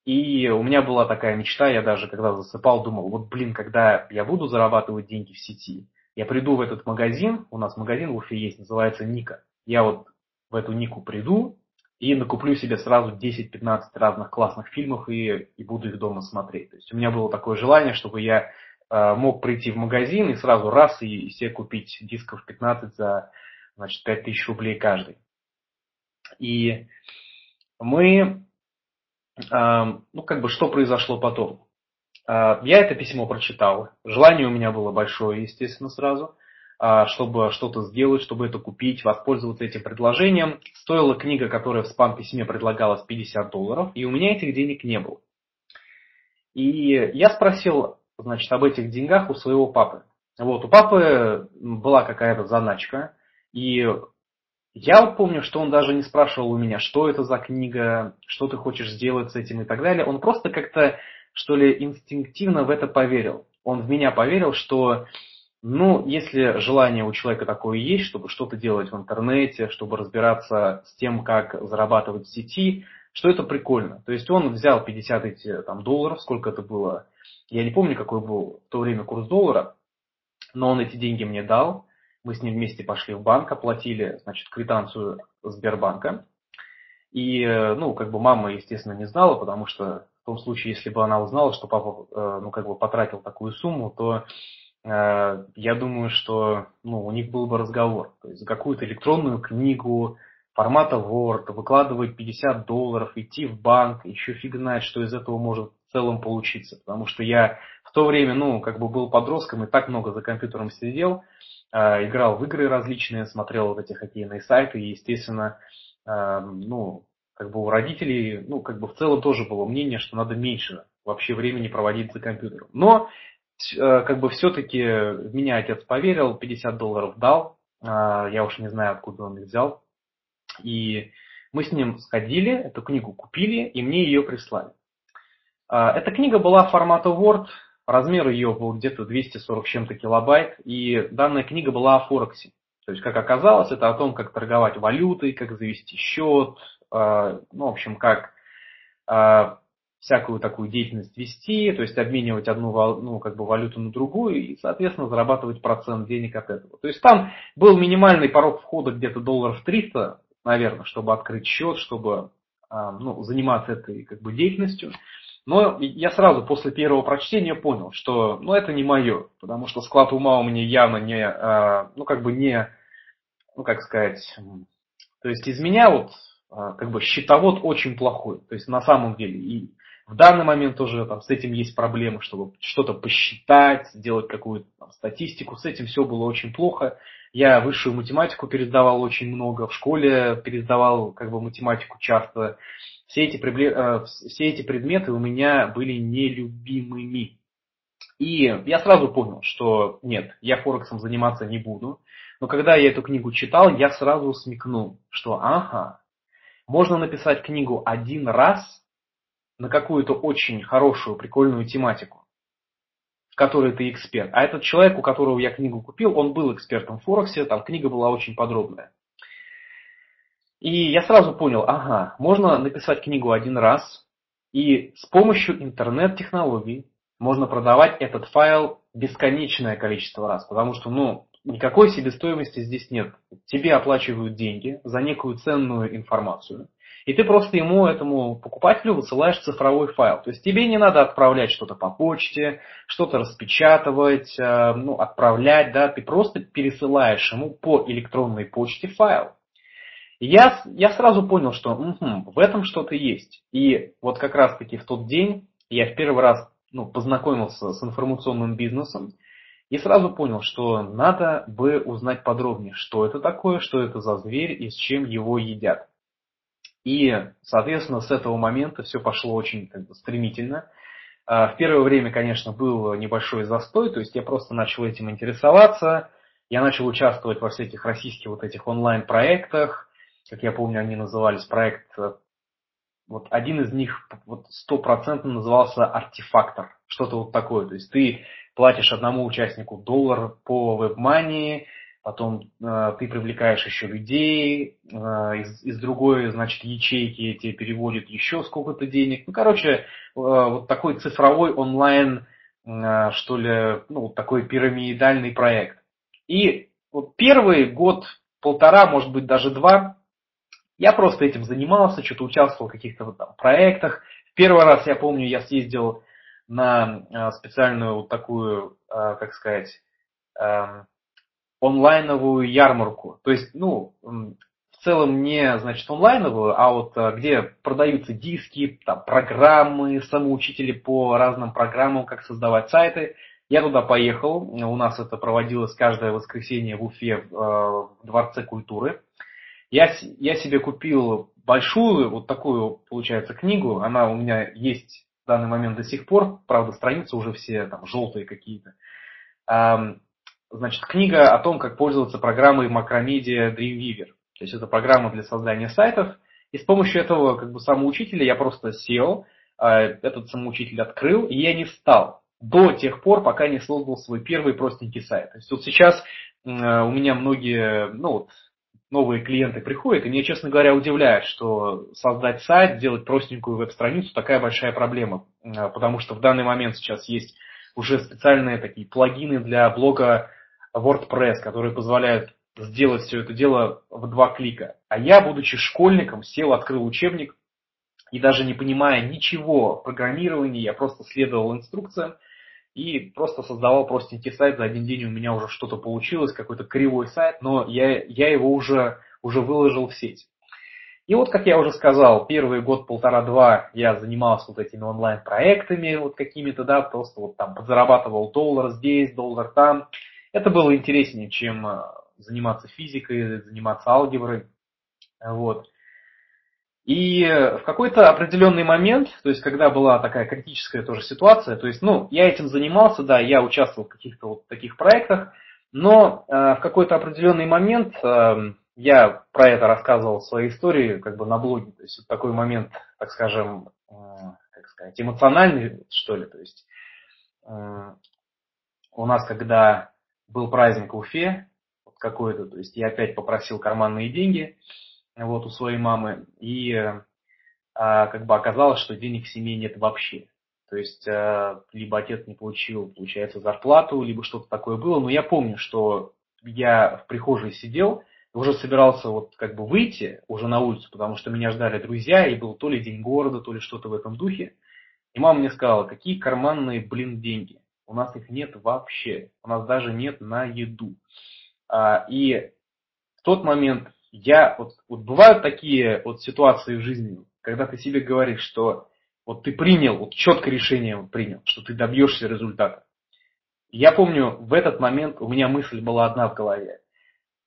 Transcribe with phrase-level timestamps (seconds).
[0.05, 4.25] И у меня была такая мечта, я даже когда засыпал, думал, вот блин, когда я
[4.25, 8.37] буду зарабатывать деньги в сети, я приду в этот магазин, у нас магазин в Уфе
[8.37, 9.43] есть, называется Ника.
[9.65, 10.07] Я вот
[10.49, 11.58] в эту Нику приду,
[11.99, 16.71] и накуплю себе сразу 10-15 разных классных фильмов и, и буду их дома смотреть.
[16.71, 18.51] То есть у меня было такое желание, чтобы я
[18.89, 23.31] э, мог прийти в магазин и сразу раз и, и себе купить дисков 15 за
[23.75, 25.17] значит, 5000 рублей каждый.
[26.39, 26.87] И
[27.79, 28.45] мы,
[29.51, 31.67] э, ну как бы что произошло потом?
[32.29, 36.33] Э, я это письмо прочитал, желание у меня было большое, естественно, сразу.
[36.81, 40.61] А, чтобы что-то сделать, чтобы это купить, воспользоваться этим предложением.
[40.75, 45.17] Стоила книга, которая в спам-письме предлагалась 50 долларов, и у меня этих денег не было.
[46.53, 50.03] И я спросил, значит, об этих деньгах у своего папы.
[50.37, 53.13] Вот, у папы была какая-то заначка,
[53.51, 53.85] и
[54.73, 58.55] я помню, что он даже не спрашивал у меня, что это за книга, что ты
[58.55, 60.05] хочешь сделать с этим и так далее.
[60.05, 60.97] Он просто как-то,
[61.33, 63.47] что ли, инстинктивно в это поверил.
[63.65, 65.07] Он в меня поверил, что
[65.61, 70.95] ну, если желание у человека такое есть, чтобы что-то делать в интернете, чтобы разбираться с
[70.95, 74.01] тем, как зарабатывать в сети, что это прикольно.
[74.05, 77.07] То есть он взял 50 эти, там, долларов, сколько это было,
[77.49, 79.75] я не помню, какой был в то время курс доллара,
[80.53, 81.85] но он эти деньги мне дал,
[82.23, 86.25] мы с ним вместе пошли в банк, оплатили, значит, квитанцию Сбербанка.
[87.11, 91.03] И, ну, как бы мама, естественно, не знала, потому что в том случае, если бы
[91.03, 96.09] она узнала, что папа, э, ну, как бы потратил такую сумму, то Э, я думаю,
[96.09, 98.13] что ну, у них был бы разговор.
[98.21, 100.17] То есть за какую-то электронную книгу
[100.53, 105.71] формата Word выкладывать 50 долларов, идти в банк, еще фиг знает, что из этого может
[105.87, 106.77] в целом получиться.
[106.85, 110.21] Потому что я в то время, ну, как бы был подростком и так много за
[110.21, 111.23] компьютером сидел,
[111.71, 115.59] э, играл в игры различные, смотрел вот эти хоккейные сайты, и, естественно,
[116.05, 117.05] э, ну,
[117.35, 120.83] как бы у родителей, ну, как бы в целом тоже было мнение, что надо меньше
[121.05, 122.67] вообще времени проводить за компьютером.
[122.73, 123.28] Но Э,
[123.77, 128.93] как бы все-таки в меня отец поверил, 50 долларов дал, а, я уж не знаю,
[128.93, 129.83] откуда он их взял.
[130.63, 131.11] И
[131.53, 134.71] мы с ним сходили, эту книгу купили, и мне ее прислали.
[135.69, 137.45] Эта книга была формата Word,
[137.85, 142.51] размер ее был где-то 240 чем-то килобайт, и данная книга была о Форексе.
[142.85, 146.57] То есть, как оказалось, это о том, как торговать валютой, как завести счет,
[146.91, 148.33] ну, в общем, как
[149.99, 154.57] всякую такую деятельность вести, то есть обменивать одну ну, как бы валюту на другую и,
[154.57, 156.77] соответственно, зарабатывать процент денег от этого.
[156.81, 162.31] То есть там был минимальный порог входа где-то долларов 300, наверное, чтобы открыть счет, чтобы
[162.69, 164.93] а, ну, заниматься этой как бы деятельностью.
[165.45, 170.13] Но я сразу после первого прочтения понял, что ну, это не мое, потому что склад
[170.13, 172.69] ума у меня явно не, а, ну как бы не,
[173.57, 174.21] ну как сказать,
[175.21, 176.11] то есть из меня вот
[176.51, 179.39] а, как бы счетовод очень плохой, то есть на самом деле.
[179.39, 179.73] И
[180.09, 184.91] в данный момент тоже там, с этим есть проблемы, чтобы что-то посчитать, сделать какую-то там,
[184.91, 185.55] статистику.
[185.55, 186.97] С этим все было очень плохо.
[187.31, 192.57] Я высшую математику пересдавал очень много, в школе пересдавал как бы математику часто.
[193.05, 197.37] Все эти, э, все эти предметы у меня были нелюбимыми.
[198.17, 201.99] И я сразу понял, что нет, я Форексом заниматься не буду.
[202.41, 206.01] Но когда я эту книгу читал, я сразу смекнул, что ага,
[206.67, 208.81] можно написать книгу один раз
[209.59, 212.23] на какую-то очень хорошую, прикольную тематику,
[213.29, 214.31] в которой ты эксперт.
[214.33, 217.89] А этот человек, у которого я книгу купил, он был экспертом в Форексе, там книга
[217.89, 218.91] была очень подробная.
[220.59, 224.05] И я сразу понял, ага, можно написать книгу один раз,
[224.51, 226.87] и с помощью интернет-технологий
[227.19, 233.13] можно продавать этот файл бесконечное количество раз, потому что, ну, никакой себестоимости здесь нет.
[233.45, 236.69] Тебе оплачивают деньги за некую ценную информацию,
[237.05, 240.21] и ты просто ему, этому покупателю, высылаешь цифровой файл.
[240.21, 245.87] То есть тебе не надо отправлять что-то по почте, что-то распечатывать, э, ну, отправлять, да,
[245.87, 249.31] ты просто пересылаешь ему по электронной почте файл.
[250.19, 253.43] И я, я сразу понял, что угу, в этом что-то есть.
[253.51, 258.55] И вот как раз-таки в тот день я в первый раз ну, познакомился с информационным
[258.55, 259.13] бизнесом
[259.69, 264.61] и сразу понял, что надо бы узнать подробнее, что это такое, что это за зверь
[264.61, 265.88] и с чем его едят.
[266.83, 270.69] И, соответственно, с этого момента все пошло очень как бы, стремительно.
[271.25, 276.09] А, в первое время, конечно, был небольшой застой, то есть я просто начал этим интересоваться,
[276.49, 279.89] я начал участвовать во всяких российских вот этих онлайн-проектах,
[280.29, 282.13] как я помню, они назывались проект, э,
[283.07, 287.67] вот один из них вот стопроцентно назывался артефактор, что-то вот такое.
[287.67, 291.65] То есть ты платишь одному участнику доллар по WebMoney,
[292.09, 298.43] потом э, ты привлекаешь еще людей, э, из, из другой, значит, ячейки тебе переводят еще
[298.43, 299.27] сколько-то денег.
[299.27, 299.79] Ну, короче, э,
[300.15, 302.25] вот такой цифровой онлайн,
[302.65, 305.77] э, что ли, ну, вот такой пирамидальный проект.
[306.27, 308.05] И вот первый год,
[308.41, 309.97] полтора, может быть, даже два,
[310.79, 314.01] я просто этим занимался, что-то участвовал в каких-то там проектах.
[314.33, 316.01] Первый раз, я помню, я съездил
[316.47, 319.69] на э, специальную вот такую, э, как сказать,
[320.39, 320.87] эм,
[321.61, 323.19] онлайновую ярмарку.
[323.23, 329.03] То есть, ну, в целом не, значит, онлайновую, а вот э, где продаются диски, там,
[329.05, 333.15] программы, самоучители по разным программам, как создавать сайты.
[333.49, 339.01] Я туда поехал, у нас это проводилось каждое воскресенье в Уфе в Дворце культуры.
[339.71, 343.79] Я, я себе купил большую, вот такую, получается, книгу.
[343.79, 346.39] Она у меня есть в данный момент до сих пор.
[346.47, 348.75] Правда, страницы уже все там желтые какие-то.
[350.51, 354.07] Значит, книга о том, как пользоваться программой Macromedia Dreamweaver.
[354.37, 356.15] То есть это программа для создания сайтов.
[356.51, 359.25] И с помощью этого как бы самоучителя я просто сел,
[359.57, 364.21] а, этот самоучитель открыл, и я не стал до тех пор, пока не создал свой
[364.21, 365.31] первый простенький сайт.
[365.31, 366.03] То есть вот сейчас
[366.45, 368.29] у меня многие, ну вот
[368.89, 374.39] новые клиенты приходят, и мне, честно говоря, удивляет, что создать сайт, сделать простенькую веб-страницу такая
[374.39, 377.37] большая проблема, а, потому что в данный момент сейчас есть
[377.75, 380.31] уже специальные такие плагины для блога
[380.75, 384.75] WordPress, которые позволяют сделать все это дело в два клика.
[384.89, 387.35] А я, будучи школьником, сел, открыл учебник,
[388.11, 392.15] и даже не понимая ничего в программировании, я просто следовал инструкциям,
[392.75, 394.57] и просто создавал простенький сайт.
[394.57, 398.51] За один день у меня уже что-то получилось, какой-то кривой сайт, но я, я его
[398.53, 400.27] уже, уже выложил в сеть.
[401.07, 406.15] И вот, как я уже сказал, первый год, полтора-два я занимался вот этими онлайн-проектами, вот
[406.15, 409.87] какими-то, да, просто вот там подзарабатывал доллар здесь, доллар там.
[410.31, 411.81] Это было интереснее, чем э,
[412.17, 414.47] заниматься физикой, заниматься алгеброй.
[415.23, 415.67] Вот.
[416.85, 421.83] И в какой-то определенный момент, то есть когда была такая критическая тоже ситуация, то есть,
[421.83, 425.33] ну, я этим занимался, да, я участвовал в каких-то вот таких проектах,
[425.71, 431.17] но э, в какой-то определенный момент э, я про это рассказывал в своей истории, как
[431.17, 433.93] бы на блоге, то есть вот такой момент, так скажем, э,
[434.51, 436.65] как сказать, эмоциональный, что ли, то есть
[437.47, 437.93] э,
[438.93, 439.91] у нас, когда
[440.29, 441.47] был праздник в Уфе,
[441.97, 444.57] какой-то, то есть я опять попросил карманные деньги,
[445.15, 446.73] вот, у своей мамы, и
[447.75, 450.27] а, как бы оказалось, что денег в семье нет вообще.
[450.69, 454.99] То есть, а, либо отец не получил, получается, зарплату, либо что-то такое было.
[454.99, 460.47] Но я помню, что я в прихожей сидел, уже собирался вот как бы выйти уже
[460.47, 463.59] на улицу, потому что меня ждали друзья, и был то ли день города, то ли
[463.59, 464.53] что-то в этом духе.
[465.13, 467.58] И мама мне сказала, какие карманные, блин, деньги.
[467.89, 469.31] У нас их нет вообще.
[469.43, 470.95] У нас даже нет на еду.
[471.67, 472.51] А, и
[473.17, 477.99] в тот момент я вот, вот бывают такие вот ситуации в жизни, когда ты себе
[477.99, 478.89] говоришь, что
[479.25, 482.85] вот ты принял, вот четкое решение вот принял, что ты добьешься результата.
[483.71, 486.81] Я помню, в этот момент у меня мысль была одна в голове.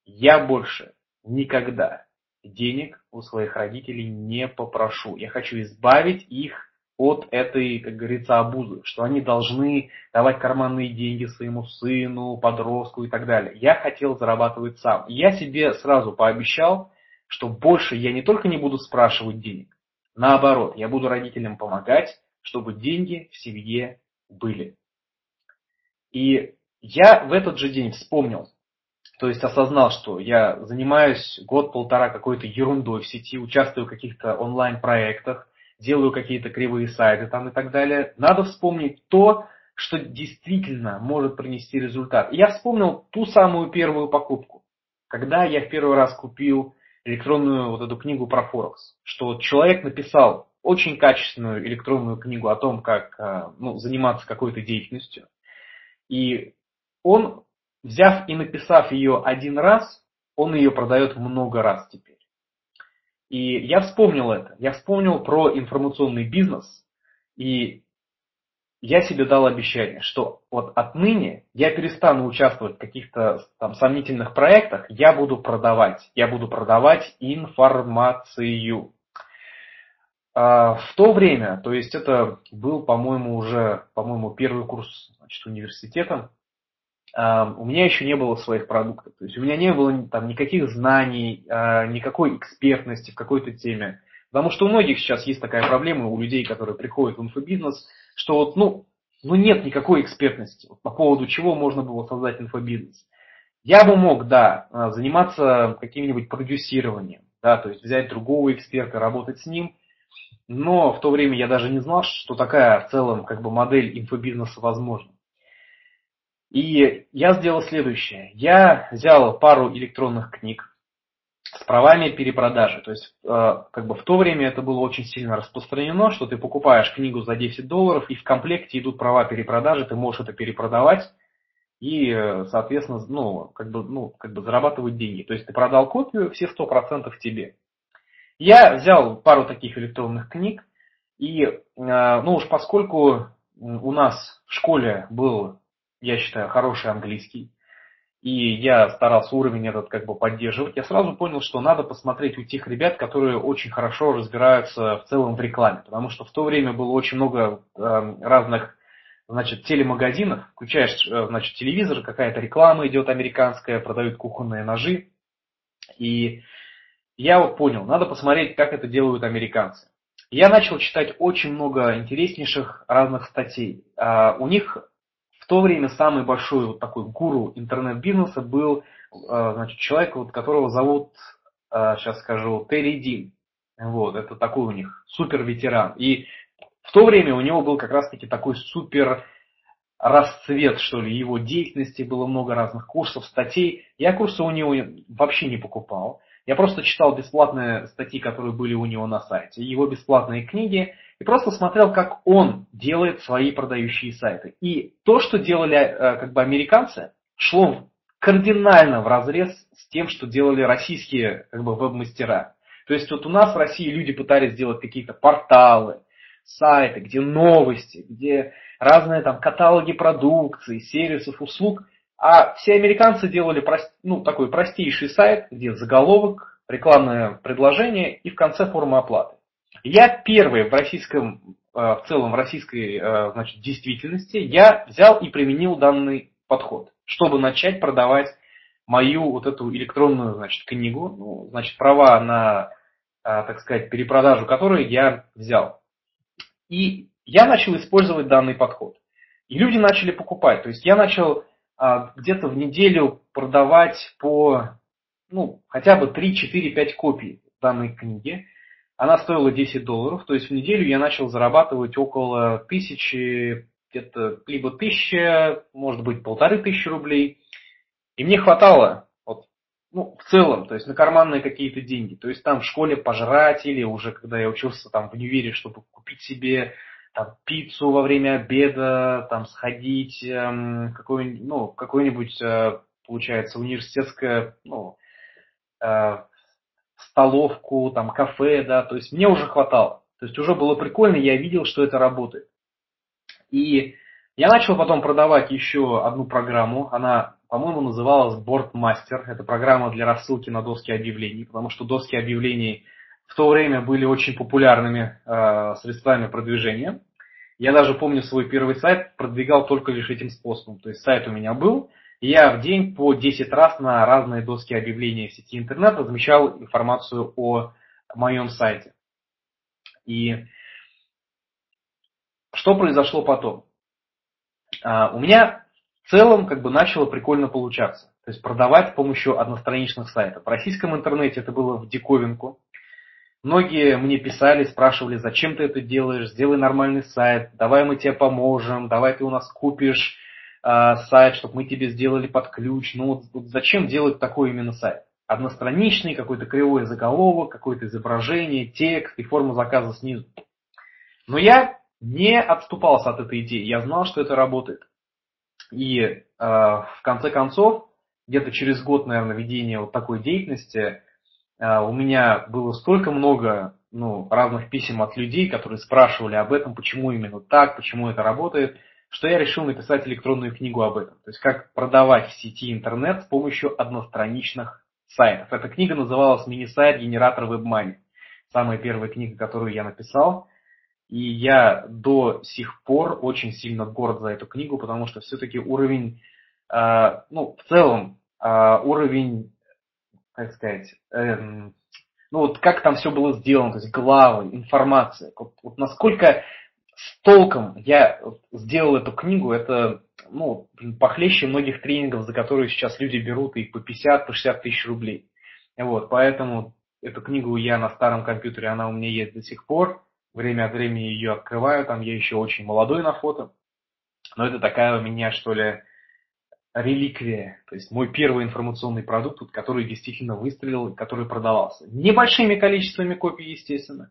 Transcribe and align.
Я 0.04 0.44
больше 0.44 0.92
никогда 1.22 2.06
денег 2.42 3.00
у 3.12 3.22
своих 3.22 3.54
родителей 3.54 4.08
не 4.08 4.48
попрошу. 4.48 5.14
Я 5.14 5.28
хочу 5.28 5.60
избавить 5.60 6.26
их 6.28 6.71
от 7.02 7.26
этой, 7.32 7.80
как 7.80 7.96
говорится, 7.96 8.38
обузы, 8.38 8.80
что 8.84 9.02
они 9.02 9.20
должны 9.20 9.90
давать 10.12 10.38
карманные 10.38 10.90
деньги 10.90 11.26
своему 11.26 11.64
сыну, 11.64 12.36
подростку 12.36 13.02
и 13.02 13.08
так 13.08 13.26
далее. 13.26 13.54
Я 13.56 13.74
хотел 13.74 14.16
зарабатывать 14.16 14.78
сам. 14.78 15.06
я 15.08 15.32
себе 15.32 15.74
сразу 15.74 16.12
пообещал, 16.12 16.92
что 17.26 17.48
больше 17.48 17.96
я 17.96 18.12
не 18.12 18.22
только 18.22 18.46
не 18.46 18.56
буду 18.56 18.78
спрашивать 18.78 19.40
денег, 19.40 19.76
наоборот, 20.14 20.76
я 20.76 20.88
буду 20.88 21.08
родителям 21.08 21.58
помогать, 21.58 22.08
чтобы 22.40 22.72
деньги 22.72 23.28
в 23.32 23.36
семье 23.36 23.98
были. 24.28 24.76
И 26.12 26.54
я 26.82 27.24
в 27.24 27.32
этот 27.32 27.58
же 27.58 27.68
день 27.68 27.90
вспомнил, 27.90 28.48
то 29.18 29.26
есть 29.28 29.42
осознал, 29.42 29.90
что 29.90 30.20
я 30.20 30.60
занимаюсь 30.66 31.40
год-полтора 31.46 32.10
какой-то 32.10 32.46
ерундой 32.46 33.02
в 33.02 33.08
сети, 33.08 33.38
участвую 33.38 33.86
в 33.86 33.90
каких-то 33.90 34.36
онлайн-проектах, 34.36 35.48
делаю 35.82 36.12
какие-то 36.12 36.48
кривые 36.48 36.88
сайты 36.88 37.26
там 37.26 37.48
и 37.48 37.52
так 37.52 37.70
далее. 37.70 38.14
Надо 38.16 38.44
вспомнить 38.44 39.02
то, 39.08 39.46
что 39.74 39.98
действительно 39.98 40.98
может 40.98 41.36
принести 41.36 41.78
результат. 41.78 42.32
Я 42.32 42.48
вспомнил 42.48 43.06
ту 43.10 43.26
самую 43.26 43.70
первую 43.70 44.08
покупку, 44.08 44.62
когда 45.08 45.44
я 45.44 45.60
в 45.60 45.68
первый 45.68 45.96
раз 45.96 46.14
купил 46.14 46.74
электронную 47.04 47.70
вот 47.70 47.82
эту 47.82 47.96
книгу 47.96 48.26
про 48.26 48.44
Форекс, 48.48 48.94
что 49.02 49.38
человек 49.38 49.82
написал 49.82 50.48
очень 50.62 50.96
качественную 50.96 51.66
электронную 51.66 52.16
книгу 52.16 52.48
о 52.48 52.56
том, 52.56 52.82
как 52.82 53.18
э, 53.18 53.50
ну, 53.58 53.78
заниматься 53.78 54.26
какой-то 54.26 54.60
деятельностью. 54.60 55.26
И 56.08 56.54
он 57.02 57.42
взяв 57.82 58.28
и 58.28 58.36
написав 58.36 58.92
ее 58.92 59.20
один 59.24 59.58
раз, 59.58 60.00
он 60.36 60.54
ее 60.54 60.70
продает 60.70 61.16
много 61.16 61.62
раз 61.62 61.88
теперь. 61.88 62.18
И 63.32 63.66
я 63.66 63.80
вспомнил 63.80 64.30
это. 64.30 64.54
Я 64.58 64.72
вспомнил 64.72 65.18
про 65.20 65.58
информационный 65.58 66.28
бизнес. 66.28 66.66
И 67.34 67.82
я 68.82 69.00
себе 69.00 69.24
дал 69.24 69.46
обещание, 69.46 70.02
что 70.02 70.42
вот 70.50 70.72
отныне 70.76 71.44
я 71.54 71.74
перестану 71.74 72.26
участвовать 72.26 72.74
в 72.74 72.78
каких-то 72.78 73.46
там 73.58 73.72
сомнительных 73.74 74.34
проектах, 74.34 74.84
я 74.90 75.14
буду 75.14 75.38
продавать. 75.38 76.10
Я 76.14 76.28
буду 76.28 76.46
продавать 76.46 77.16
информацию. 77.20 78.92
А 80.34 80.74
в 80.74 80.94
то 80.94 81.14
время, 81.14 81.58
то 81.64 81.72
есть 81.72 81.94
это 81.94 82.40
был, 82.50 82.82
по-моему, 82.82 83.36
уже, 83.36 83.86
по-моему, 83.94 84.34
первый 84.34 84.66
курс 84.66 85.10
значит, 85.16 85.46
университета, 85.46 86.28
у 87.14 87.64
меня 87.64 87.84
еще 87.84 88.06
не 88.06 88.16
было 88.16 88.36
своих 88.36 88.66
продуктов. 88.66 89.12
То 89.18 89.26
есть 89.26 89.36
у 89.36 89.42
меня 89.42 89.56
не 89.56 89.72
было 89.72 90.08
там 90.08 90.28
никаких 90.28 90.70
знаний, 90.70 91.44
а, 91.48 91.86
никакой 91.86 92.36
экспертности 92.36 93.10
в 93.10 93.14
какой-то 93.14 93.52
теме. 93.52 94.00
Потому 94.30 94.50
что 94.50 94.64
у 94.64 94.68
многих 94.68 94.98
сейчас 94.98 95.26
есть 95.26 95.40
такая 95.40 95.66
проблема, 95.68 96.06
у 96.06 96.18
людей, 96.18 96.44
которые 96.44 96.74
приходят 96.74 97.18
в 97.18 97.22
инфобизнес, 97.22 97.86
что 98.14 98.36
вот, 98.36 98.56
ну, 98.56 98.86
ну 99.22 99.34
нет 99.34 99.64
никакой 99.64 100.00
экспертности 100.00 100.68
по 100.82 100.90
поводу 100.90 101.26
чего 101.26 101.54
можно 101.54 101.82
было 101.82 102.06
создать 102.06 102.40
инфобизнес. 102.40 103.04
Я 103.62 103.84
бы 103.84 103.94
мог, 103.94 104.26
да, 104.26 104.68
а, 104.72 104.90
заниматься 104.90 105.76
каким-нибудь 105.80 106.30
продюсированием, 106.30 107.22
да, 107.42 107.58
то 107.58 107.68
есть 107.68 107.84
взять 107.84 108.08
другого 108.08 108.54
эксперта, 108.54 108.98
работать 108.98 109.38
с 109.40 109.46
ним, 109.46 109.76
но 110.48 110.94
в 110.94 111.00
то 111.00 111.10
время 111.10 111.36
я 111.36 111.46
даже 111.46 111.68
не 111.68 111.80
знал, 111.80 112.02
что 112.02 112.34
такая 112.34 112.80
в 112.80 112.90
целом 112.90 113.24
как 113.24 113.42
бы 113.42 113.50
модель 113.50 113.98
инфобизнеса 113.98 114.60
возможна. 114.60 115.11
И 116.52 117.06
я 117.12 117.32
сделал 117.32 117.62
следующее. 117.62 118.30
Я 118.34 118.88
взял 118.92 119.38
пару 119.38 119.72
электронных 119.74 120.30
книг 120.30 120.68
с 121.44 121.64
правами 121.64 122.10
перепродажи. 122.10 122.82
То 122.82 122.90
есть, 122.90 123.14
э, 123.24 123.54
как 123.72 123.86
бы 123.86 123.94
в 123.94 124.02
то 124.02 124.18
время 124.18 124.48
это 124.48 124.60
было 124.60 124.80
очень 124.80 125.04
сильно 125.04 125.36
распространено, 125.36 126.10
что 126.10 126.26
ты 126.26 126.36
покупаешь 126.36 126.92
книгу 126.94 127.22
за 127.22 127.36
10 127.36 127.66
долларов, 127.66 128.04
и 128.10 128.14
в 128.14 128.22
комплекте 128.22 128.78
идут 128.78 128.98
права 128.98 129.24
перепродажи, 129.24 129.86
ты 129.86 129.94
можешь 129.94 130.20
это 130.20 130.34
перепродавать 130.34 131.10
и, 131.80 132.10
э, 132.10 132.44
соответственно, 132.50 133.00
ну, 133.08 133.50
как 133.54 133.70
бы, 133.70 133.82
ну, 133.82 134.10
как 134.18 134.34
бы 134.34 134.42
зарабатывать 134.42 134.98
деньги. 134.98 135.22
То 135.22 135.32
есть 135.32 135.46
ты 135.46 135.54
продал 135.54 135.88
копию, 135.88 136.30
все 136.32 136.48
100% 136.48 137.10
тебе. 137.18 137.56
Я 138.38 138.74
взял 138.74 139.16
пару 139.16 139.46
таких 139.46 139.78
электронных 139.78 140.28
книг, 140.28 140.62
и, 141.18 141.44
э, 141.44 141.60
ну 141.76 142.34
уж 142.34 142.46
поскольку 142.48 143.28
у 143.58 143.92
нас 143.92 144.42
в 144.46 144.52
школе 144.52 145.06
был 145.08 145.61
я 146.02 146.18
считаю, 146.18 146.48
хороший 146.48 146.90
английский, 146.90 147.50
и 148.20 148.54
я 148.54 148.90
старался 148.90 149.34
уровень 149.34 149.66
этот 149.66 149.88
как 149.88 150.04
бы 150.04 150.14
поддерживать, 150.14 150.76
я 150.76 150.84
сразу 150.84 151.16
понял, 151.16 151.40
что 151.40 151.60
надо 151.60 151.82
посмотреть 151.82 152.36
у 152.38 152.44
тех 152.44 152.68
ребят, 152.68 152.98
которые 152.98 153.38
очень 153.38 153.70
хорошо 153.70 154.12
разбираются 154.12 154.98
в 154.98 155.04
целом 155.04 155.34
в 155.34 155.40
рекламе, 155.40 155.82
потому 155.84 156.10
что 156.10 156.24
в 156.24 156.30
то 156.30 156.44
время 156.44 156.72
было 156.72 156.90
очень 156.90 157.16
много 157.16 157.62
э, 157.76 158.14
разных 158.20 158.76
значит, 159.28 159.64
телемагазинов, 159.64 160.44
включаешь, 160.52 161.06
э, 161.06 161.26
значит, 161.28 161.54
телевизор, 161.54 162.02
какая-то 162.02 162.40
реклама 162.40 162.86
идет 162.86 163.08
американская, 163.08 163.80
продают 163.80 164.18
кухонные 164.18 164.64
ножи, 164.64 165.08
и 165.98 166.42
я 167.16 167.40
вот 167.40 167.56
понял, 167.56 167.84
надо 167.84 168.06
посмотреть, 168.06 168.56
как 168.56 168.72
это 168.72 168.86
делают 168.86 169.22
американцы. 169.22 169.88
Я 170.30 170.48
начал 170.48 170.78
читать 170.78 171.14
очень 171.18 171.52
много 171.52 171.98
интереснейших 171.98 172.86
разных 172.88 173.26
статей. 173.26 173.84
А 173.98 174.36
у 174.38 174.48
них 174.48 174.78
в 175.42 175.46
то 175.48 175.60
время 175.60 175.88
самый 175.88 176.24
большой 176.24 176.66
вот 176.66 176.78
такой 176.78 177.04
гуру 177.04 177.52
интернет-бизнеса 177.56 178.40
был 178.40 178.78
э, 178.78 178.82
значит, 179.28 179.76
человек, 179.78 180.14
вот, 180.14 180.30
которого 180.30 180.70
зовут, 180.70 181.10
сейчас 181.68 182.18
э, 182.18 182.20
скажу, 182.20 182.64
Терри 182.70 183.00
Дин. 183.00 183.32
Вот, 183.76 184.14
это 184.14 184.36
такой 184.36 184.66
у 184.66 184.70
них 184.70 185.02
супер 185.08 185.42
ветеран. 185.42 185.94
И 185.96 186.26
в 186.82 186.92
то 186.92 187.04
время 187.04 187.34
у 187.34 187.40
него 187.40 187.62
был 187.62 187.76
как 187.76 187.90
раз-таки 187.90 188.28
такой 188.28 188.54
супер 188.54 189.24
расцвет, 189.98 190.78
что 190.78 191.00
ли, 191.00 191.16
его 191.16 191.38
деятельности, 191.38 192.02
было 192.02 192.26
много 192.26 192.54
разных 192.54 192.86
курсов, 192.86 193.24
статей. 193.24 193.84
Я 193.98 194.12
курсы 194.12 194.42
у 194.44 194.50
него 194.50 194.74
вообще 195.08 195.48
не 195.48 195.56
покупал. 195.56 196.20
Я 196.46 196.54
просто 196.54 196.82
читал 196.82 197.16
бесплатные 197.16 197.88
статьи, 197.88 198.20
которые 198.20 198.52
были 198.52 198.74
у 198.74 198.84
него 198.84 199.06
на 199.08 199.20
сайте, 199.20 199.64
его 199.64 199.86
бесплатные 199.86 200.44
книги, 200.44 200.94
и 201.22 201.24
просто 201.24 201.52
смотрел, 201.52 201.92
как 201.92 202.18
он 202.24 202.66
делает 202.72 203.20
свои 203.20 203.52
продающие 203.52 204.12
сайты. 204.12 204.56
И 204.60 204.94
то, 205.04 205.20
что 205.20 205.38
делали 205.38 205.76
э, 205.76 206.16
как 206.16 206.32
бы 206.32 206.42
американцы, 206.42 207.12
шло 207.36 207.88
кардинально 208.18 209.02
в 209.02 209.06
разрез 209.06 209.50
с 209.72 209.86
тем, 209.88 210.08
что 210.08 210.26
делали 210.26 210.62
российские 210.62 211.46
как 211.52 211.62
бы, 211.62 211.76
веб-мастера. 211.76 212.54
То 212.88 212.94
есть 212.94 213.08
вот 213.12 213.24
у 213.24 213.28
нас 213.28 213.54
в 213.54 213.56
России 213.56 213.88
люди 213.88 214.12
пытались 214.12 214.54
сделать 214.54 214.80
какие-то 214.80 215.12
порталы, 215.12 216.00
сайты, 216.42 216.98
где 216.98 217.20
новости, 217.20 218.04
где 218.08 218.54
разные 218.80 219.22
там 219.22 219.38
каталоги 219.38 219.92
продукции, 219.92 220.80
сервисов, 220.80 221.40
услуг. 221.40 221.84
А 222.18 222.54
все 222.54 222.74
американцы 222.74 223.28
делали 223.28 223.64
ну, 224.02 224.24
такой 224.24 224.50
простейший 224.50 225.08
сайт, 225.08 225.46
где 225.52 225.72
заголовок, 225.76 226.60
рекламное 226.68 227.38
предложение 227.44 228.16
и 228.16 228.30
в 228.30 228.34
конце 228.34 228.66
форма 228.66 228.98
оплаты. 228.98 229.36
Я 229.84 230.08
первый 230.08 230.68
в 230.68 230.72
российском, 230.72 231.56
э, 231.74 231.78
в 231.78 232.04
целом 232.06 232.32
в 232.32 232.34
российской 232.34 232.96
э, 232.96 233.32
значит, 233.32 233.60
действительности, 233.60 234.36
я 234.36 234.84
взял 234.88 235.18
и 235.20 235.28
применил 235.28 235.76
данный 235.76 236.32
подход, 236.46 236.92
чтобы 237.04 237.38
начать 237.38 237.80
продавать 237.80 238.28
мою 238.86 239.30
вот 239.30 239.46
эту 239.46 239.74
электронную 239.74 240.34
значит, 240.34 240.66
книгу, 240.66 241.08
ну, 241.08 241.48
значит, 241.50 241.76
права 241.78 242.20
на, 242.20 242.70
э, 243.24 243.44
так 243.46 243.60
сказать, 243.60 243.90
перепродажу 243.90 244.46
которой 244.46 244.86
я 244.88 245.26
взял. 245.34 245.80
И 246.68 247.08
я 247.24 247.46
начал 247.46 247.76
использовать 247.76 248.28
данный 248.28 248.54
подход. 248.54 248.96
И 249.48 249.58
люди 249.58 249.78
начали 249.78 250.10
покупать. 250.10 250.62
То 250.62 250.68
есть 250.68 250.84
я 250.84 250.96
начал 250.96 251.44
где-то 252.16 252.46
в 252.46 252.56
неделю 252.56 253.22
продавать 253.32 253.96
по 254.20 254.78
ну, 255.32 255.62
хотя 255.68 255.96
бы 255.96 256.08
3, 256.08 256.36
4, 256.36 256.70
5 256.70 256.96
копий 256.96 257.42
данной 257.60 257.94
книги. 257.94 258.46
Она 259.02 259.18
стоила 259.18 259.50
10 259.50 259.84
долларов, 259.84 260.24
то 260.26 260.34
есть 260.34 260.48
в 260.48 260.52
неделю 260.52 260.86
я 260.86 260.96
начал 260.96 261.28
зарабатывать 261.28 261.98
около 261.98 262.64
тысячи, 262.68 263.66
где-то 263.90 264.38
либо 264.46 264.70
тысяча, 264.78 265.64
может 265.74 266.04
быть 266.04 266.22
полторы 266.22 266.62
тысячи 266.62 266.86
рублей. 266.86 267.40
И 268.16 268.22
мне 268.22 268.38
хватало, 268.38 269.08
вот, 269.26 269.46
ну, 269.90 270.16
в 270.20 270.30
целом, 270.30 270.68
то 270.68 270.76
есть 270.76 270.86
на 270.86 270.94
карманные 270.94 271.40
какие-то 271.40 271.80
деньги. 271.80 272.14
То 272.14 272.28
есть 272.28 272.44
там 272.44 272.60
в 272.60 272.64
школе 272.64 272.96
пожрать 272.96 273.66
или 273.66 273.82
уже 273.82 274.12
когда 274.12 274.38
я 274.38 274.48
учился 274.48 274.88
там 274.88 275.10
в 275.10 275.14
универе, 275.14 275.50
чтобы 275.50 275.82
купить 275.90 276.20
себе 276.20 276.74
там, 277.12 277.34
пиццу 277.44 277.90
во 277.90 278.02
время 278.02 278.36
обеда, 278.36 279.26
там 279.30 279.46
сходить, 279.46 280.22
эм, 280.22 280.94
какой, 280.94 281.40
ну, 281.40 281.66
какое-нибудь, 281.66 282.40
э, 282.40 282.78
получается, 283.04 283.58
университетское, 283.58 284.54
ну, 284.62 284.96
э, 285.84 286.18
столовку, 287.10 287.90
там, 287.90 288.10
кафе, 288.10 288.62
да, 288.62 288.82
то 288.82 288.96
есть 288.96 289.12
мне 289.12 289.28
уже 289.28 289.46
хватало. 289.46 290.02
То 290.18 290.26
есть 290.26 290.38
уже 290.38 290.54
было 290.54 290.74
прикольно, 290.74 291.16
я 291.16 291.36
видел, 291.36 291.64
что 291.64 291.82
это 291.82 291.98
работает. 291.98 292.46
И 293.50 293.96
я 294.36 294.48
начал 294.48 294.76
потом 294.76 295.02
продавать 295.02 295.50
еще 295.50 296.04
одну 296.06 296.24
программу, 296.24 296.88
она, 296.92 297.36
по-моему, 297.48 297.82
называлась 297.82 298.42
Boardmaster. 298.42 299.24
Это 299.26 299.44
программа 299.44 299.90
для 299.90 300.06
рассылки 300.06 300.48
на 300.48 300.62
доски 300.62 300.90
объявлений, 300.90 301.44
потому 301.44 301.68
что 301.68 301.84
доски 301.84 302.16
объявлений 302.16 302.84
в 303.26 303.34
то 303.34 303.48
время 303.48 303.80
были 303.80 304.04
очень 304.04 304.34
популярными 304.34 305.18
э, 305.26 305.74
средствами 305.82 306.28
продвижения. 306.28 307.00
Я 307.58 307.72
даже 307.72 307.94
помню 307.94 308.22
свой 308.22 308.48
первый 308.48 308.76
сайт 308.76 309.16
продвигал 309.16 309.66
только 309.66 309.92
лишь 309.92 310.10
этим 310.10 310.30
способом. 310.30 310.80
То 310.80 310.88
есть 310.88 311.02
сайт 311.02 311.28
у 311.28 311.30
меня 311.30 311.54
был, 311.54 311.90
я 312.28 312.56
в 312.56 312.60
день 312.60 312.94
по 312.94 313.14
10 313.14 313.52
раз 313.52 313.80
на 313.80 314.06
разные 314.06 314.42
доски 314.42 314.74
объявлений 314.74 315.28
в 315.28 315.32
сети 315.32 315.58
интернет 315.58 315.98
размещал 315.98 316.60
информацию 316.62 317.32
о 317.36 317.72
моем 318.14 318.48
сайте. 318.48 318.94
И 320.06 320.44
что 322.54 322.76
произошло 322.76 323.22
потом? 323.22 323.64
А, 324.84 325.10
у 325.10 325.18
меня 325.18 325.64
в 326.04 326.10
целом 326.10 326.46
как 326.46 326.62
бы 326.62 326.70
начало 326.70 327.06
прикольно 327.06 327.48
получаться. 327.48 328.06
То 328.24 328.30
есть 328.30 328.40
продавать 328.40 328.90
с 328.90 328.94
помощью 328.94 329.40
одностраничных 329.40 330.08
сайтов. 330.10 330.44
В 330.44 330.48
российском 330.48 330.94
интернете 330.94 331.40
это 331.40 331.50
было 331.50 331.76
в 331.76 331.88
диковинку. 331.88 332.60
Многие 333.42 333.96
мне 333.96 334.18
писали, 334.18 334.62
спрашивали, 334.62 335.16
зачем 335.16 335.56
ты 335.56 335.64
это 335.64 335.80
делаешь, 335.80 336.30
сделай 336.30 336.56
нормальный 336.56 337.02
сайт, 337.02 337.50
давай 337.54 337.84
мы 337.84 337.96
тебе 337.96 338.12
поможем, 338.12 338.86
давай 338.86 339.14
ты 339.14 339.24
у 339.24 339.30
нас 339.30 339.50
купишь 339.50 340.21
э, 340.62 340.96
сайт, 341.08 341.36
чтобы 341.36 341.56
мы 341.56 341.64
тебе 341.64 341.88
сделали 341.90 342.26
под 342.26 342.50
ключ. 342.50 342.94
Ну 342.94 343.06
вот, 343.06 343.24
вот 343.32 343.44
зачем 343.46 343.86
делать 343.86 344.18
такой 344.18 344.50
именно 344.50 344.72
сайт? 344.72 345.02
Одностраничный, 345.26 346.14
какой-то 346.14 346.46
кривой 346.46 346.84
заголовок, 346.84 347.50
какое-то 347.50 347.86
изображение, 347.86 348.66
текст 348.66 349.18
и 349.18 349.22
форма 349.22 349.54
заказа 349.54 349.94
снизу. 349.98 350.26
Но 351.26 351.38
я 351.38 351.78
не 352.00 352.40
отступался 352.40 353.10
от 353.10 353.20
этой 353.20 353.40
идеи, 353.40 353.64
я 353.64 353.80
знал, 353.80 354.04
что 354.04 354.20
это 354.20 354.34
работает. 354.34 354.80
И 355.70 356.00
э, 356.00 356.22
в 356.38 357.00
конце 357.02 357.30
концов, 357.30 357.88
где-то 358.28 358.50
через 358.50 358.82
год, 358.82 359.06
наверное, 359.06 359.36
ведения 359.36 359.80
вот 359.80 359.92
такой 359.92 360.22
деятельности, 360.22 361.02
а, 361.62 361.82
у 361.82 361.92
меня 361.92 362.46
было 362.48 362.72
столько 362.72 363.10
много 363.10 363.74
ну, 363.92 364.26
разных 364.30 364.68
писем 364.70 365.00
от 365.02 365.16
людей, 365.16 365.48
которые 365.48 365.78
спрашивали 365.78 366.34
об 366.34 366.52
этом, 366.52 366.74
почему 366.74 367.12
именно 367.12 367.40
так, 367.40 367.76
почему 367.76 368.08
это 368.10 368.22
работает, 368.22 368.78
что 369.12 369.28
я 369.28 369.38
решил 369.38 369.64
написать 369.64 370.06
электронную 370.06 370.54
книгу 370.54 370.82
об 370.82 370.96
этом. 370.96 371.14
То 371.24 371.30
есть 371.30 371.38
как 371.38 371.72
продавать 371.74 372.30
в 372.30 372.40
сети 372.40 372.72
интернет 372.72 373.22
с 373.22 373.26
помощью 373.26 373.80
одностраничных 373.80 374.84
сайтов. 375.06 375.52
Эта 375.52 375.68
книга 375.68 375.94
называлась 375.94 376.46
«Мини-сайт 376.46 377.00
генератор 377.00 377.44
WebMoney». 377.44 377.96
Самая 378.52 378.78
первая 378.78 379.10
книга, 379.10 379.36
которую 379.36 379.72
я 379.72 379.84
написал. 379.84 380.48
И 381.08 381.20
я 381.20 381.84
до 381.88 382.42
сих 382.42 382.82
пор 382.84 383.18
очень 383.20 383.52
сильно 383.52 383.84
горд 383.84 384.20
за 384.20 384.28
эту 384.28 384.46
книгу, 384.46 384.78
потому 384.78 385.06
что 385.06 385.20
все-таки 385.20 385.58
уровень, 385.58 386.22
э, 386.72 387.20
ну, 387.28 387.54
в 387.58 387.68
целом, 387.68 388.18
э, 388.42 388.48
уровень 388.82 389.52
как 390.34 390.52
сказать, 390.52 390.94
эм, 391.12 391.74
ну 392.30 392.38
вот 392.40 392.58
как 392.58 392.82
там 392.82 392.96
все 392.96 393.10
было 393.10 393.34
сделано, 393.34 393.72
то 393.72 393.78
есть 393.78 393.92
главы, 393.92 394.54
информация. 394.54 395.32
Вот, 395.36 395.52
вот 395.62 395.78
насколько 395.78 396.42
с 396.94 397.20
толком 397.22 397.76
я 397.76 398.20
сделал 398.52 398.96
эту 398.96 399.12
книгу, 399.12 399.52
это 399.52 400.02
ну, 400.30 400.68
похлеще 400.98 401.46
многих 401.46 401.80
тренингов, 401.82 402.24
за 402.24 402.32
которые 402.32 402.68
сейчас 402.68 402.98
люди 403.00 403.16
берут 403.16 403.56
и 403.56 403.64
по 403.64 403.80
50, 403.80 404.26
по 404.26 404.32
60 404.32 404.62
тысяч 404.62 404.86
рублей. 404.86 405.28
Вот, 405.76 406.10
поэтому 406.10 406.74
эту 407.02 407.22
книгу 407.22 407.56
я 407.56 407.78
на 407.78 407.90
старом 407.90 408.24
компьютере, 408.24 408.68
она 408.68 408.88
у 408.88 408.92
меня 408.92 409.08
есть 409.08 409.34
до 409.34 409.42
сих 409.42 409.66
пор. 409.66 410.04
Время 410.34 410.66
от 410.66 410.72
времени 410.72 411.04
ее 411.04 411.32
открываю, 411.32 411.84
там 411.84 412.00
я 412.00 412.14
еще 412.14 412.36
очень 412.36 412.64
молодой 412.64 413.02
на 413.02 413.12
фото. 413.12 413.52
Но 414.36 414.46
это 414.46 414.58
такая 414.58 414.98
у 414.98 415.02
меня, 415.02 415.30
что 415.30 415.52
ли, 415.52 415.82
реликвия, 416.74 417.58
то 417.68 417.74
есть 417.74 417.90
мой 417.90 418.10
первый 418.10 418.44
информационный 418.44 419.02
продукт, 419.02 419.50
который 419.50 419.84
действительно 419.84 420.36
выстрелил, 420.36 420.94
который 420.94 421.26
продавался. 421.28 421.86
Небольшими 421.86 422.54
количествами 422.54 423.14
копий, 423.14 423.50
естественно. 423.50 424.10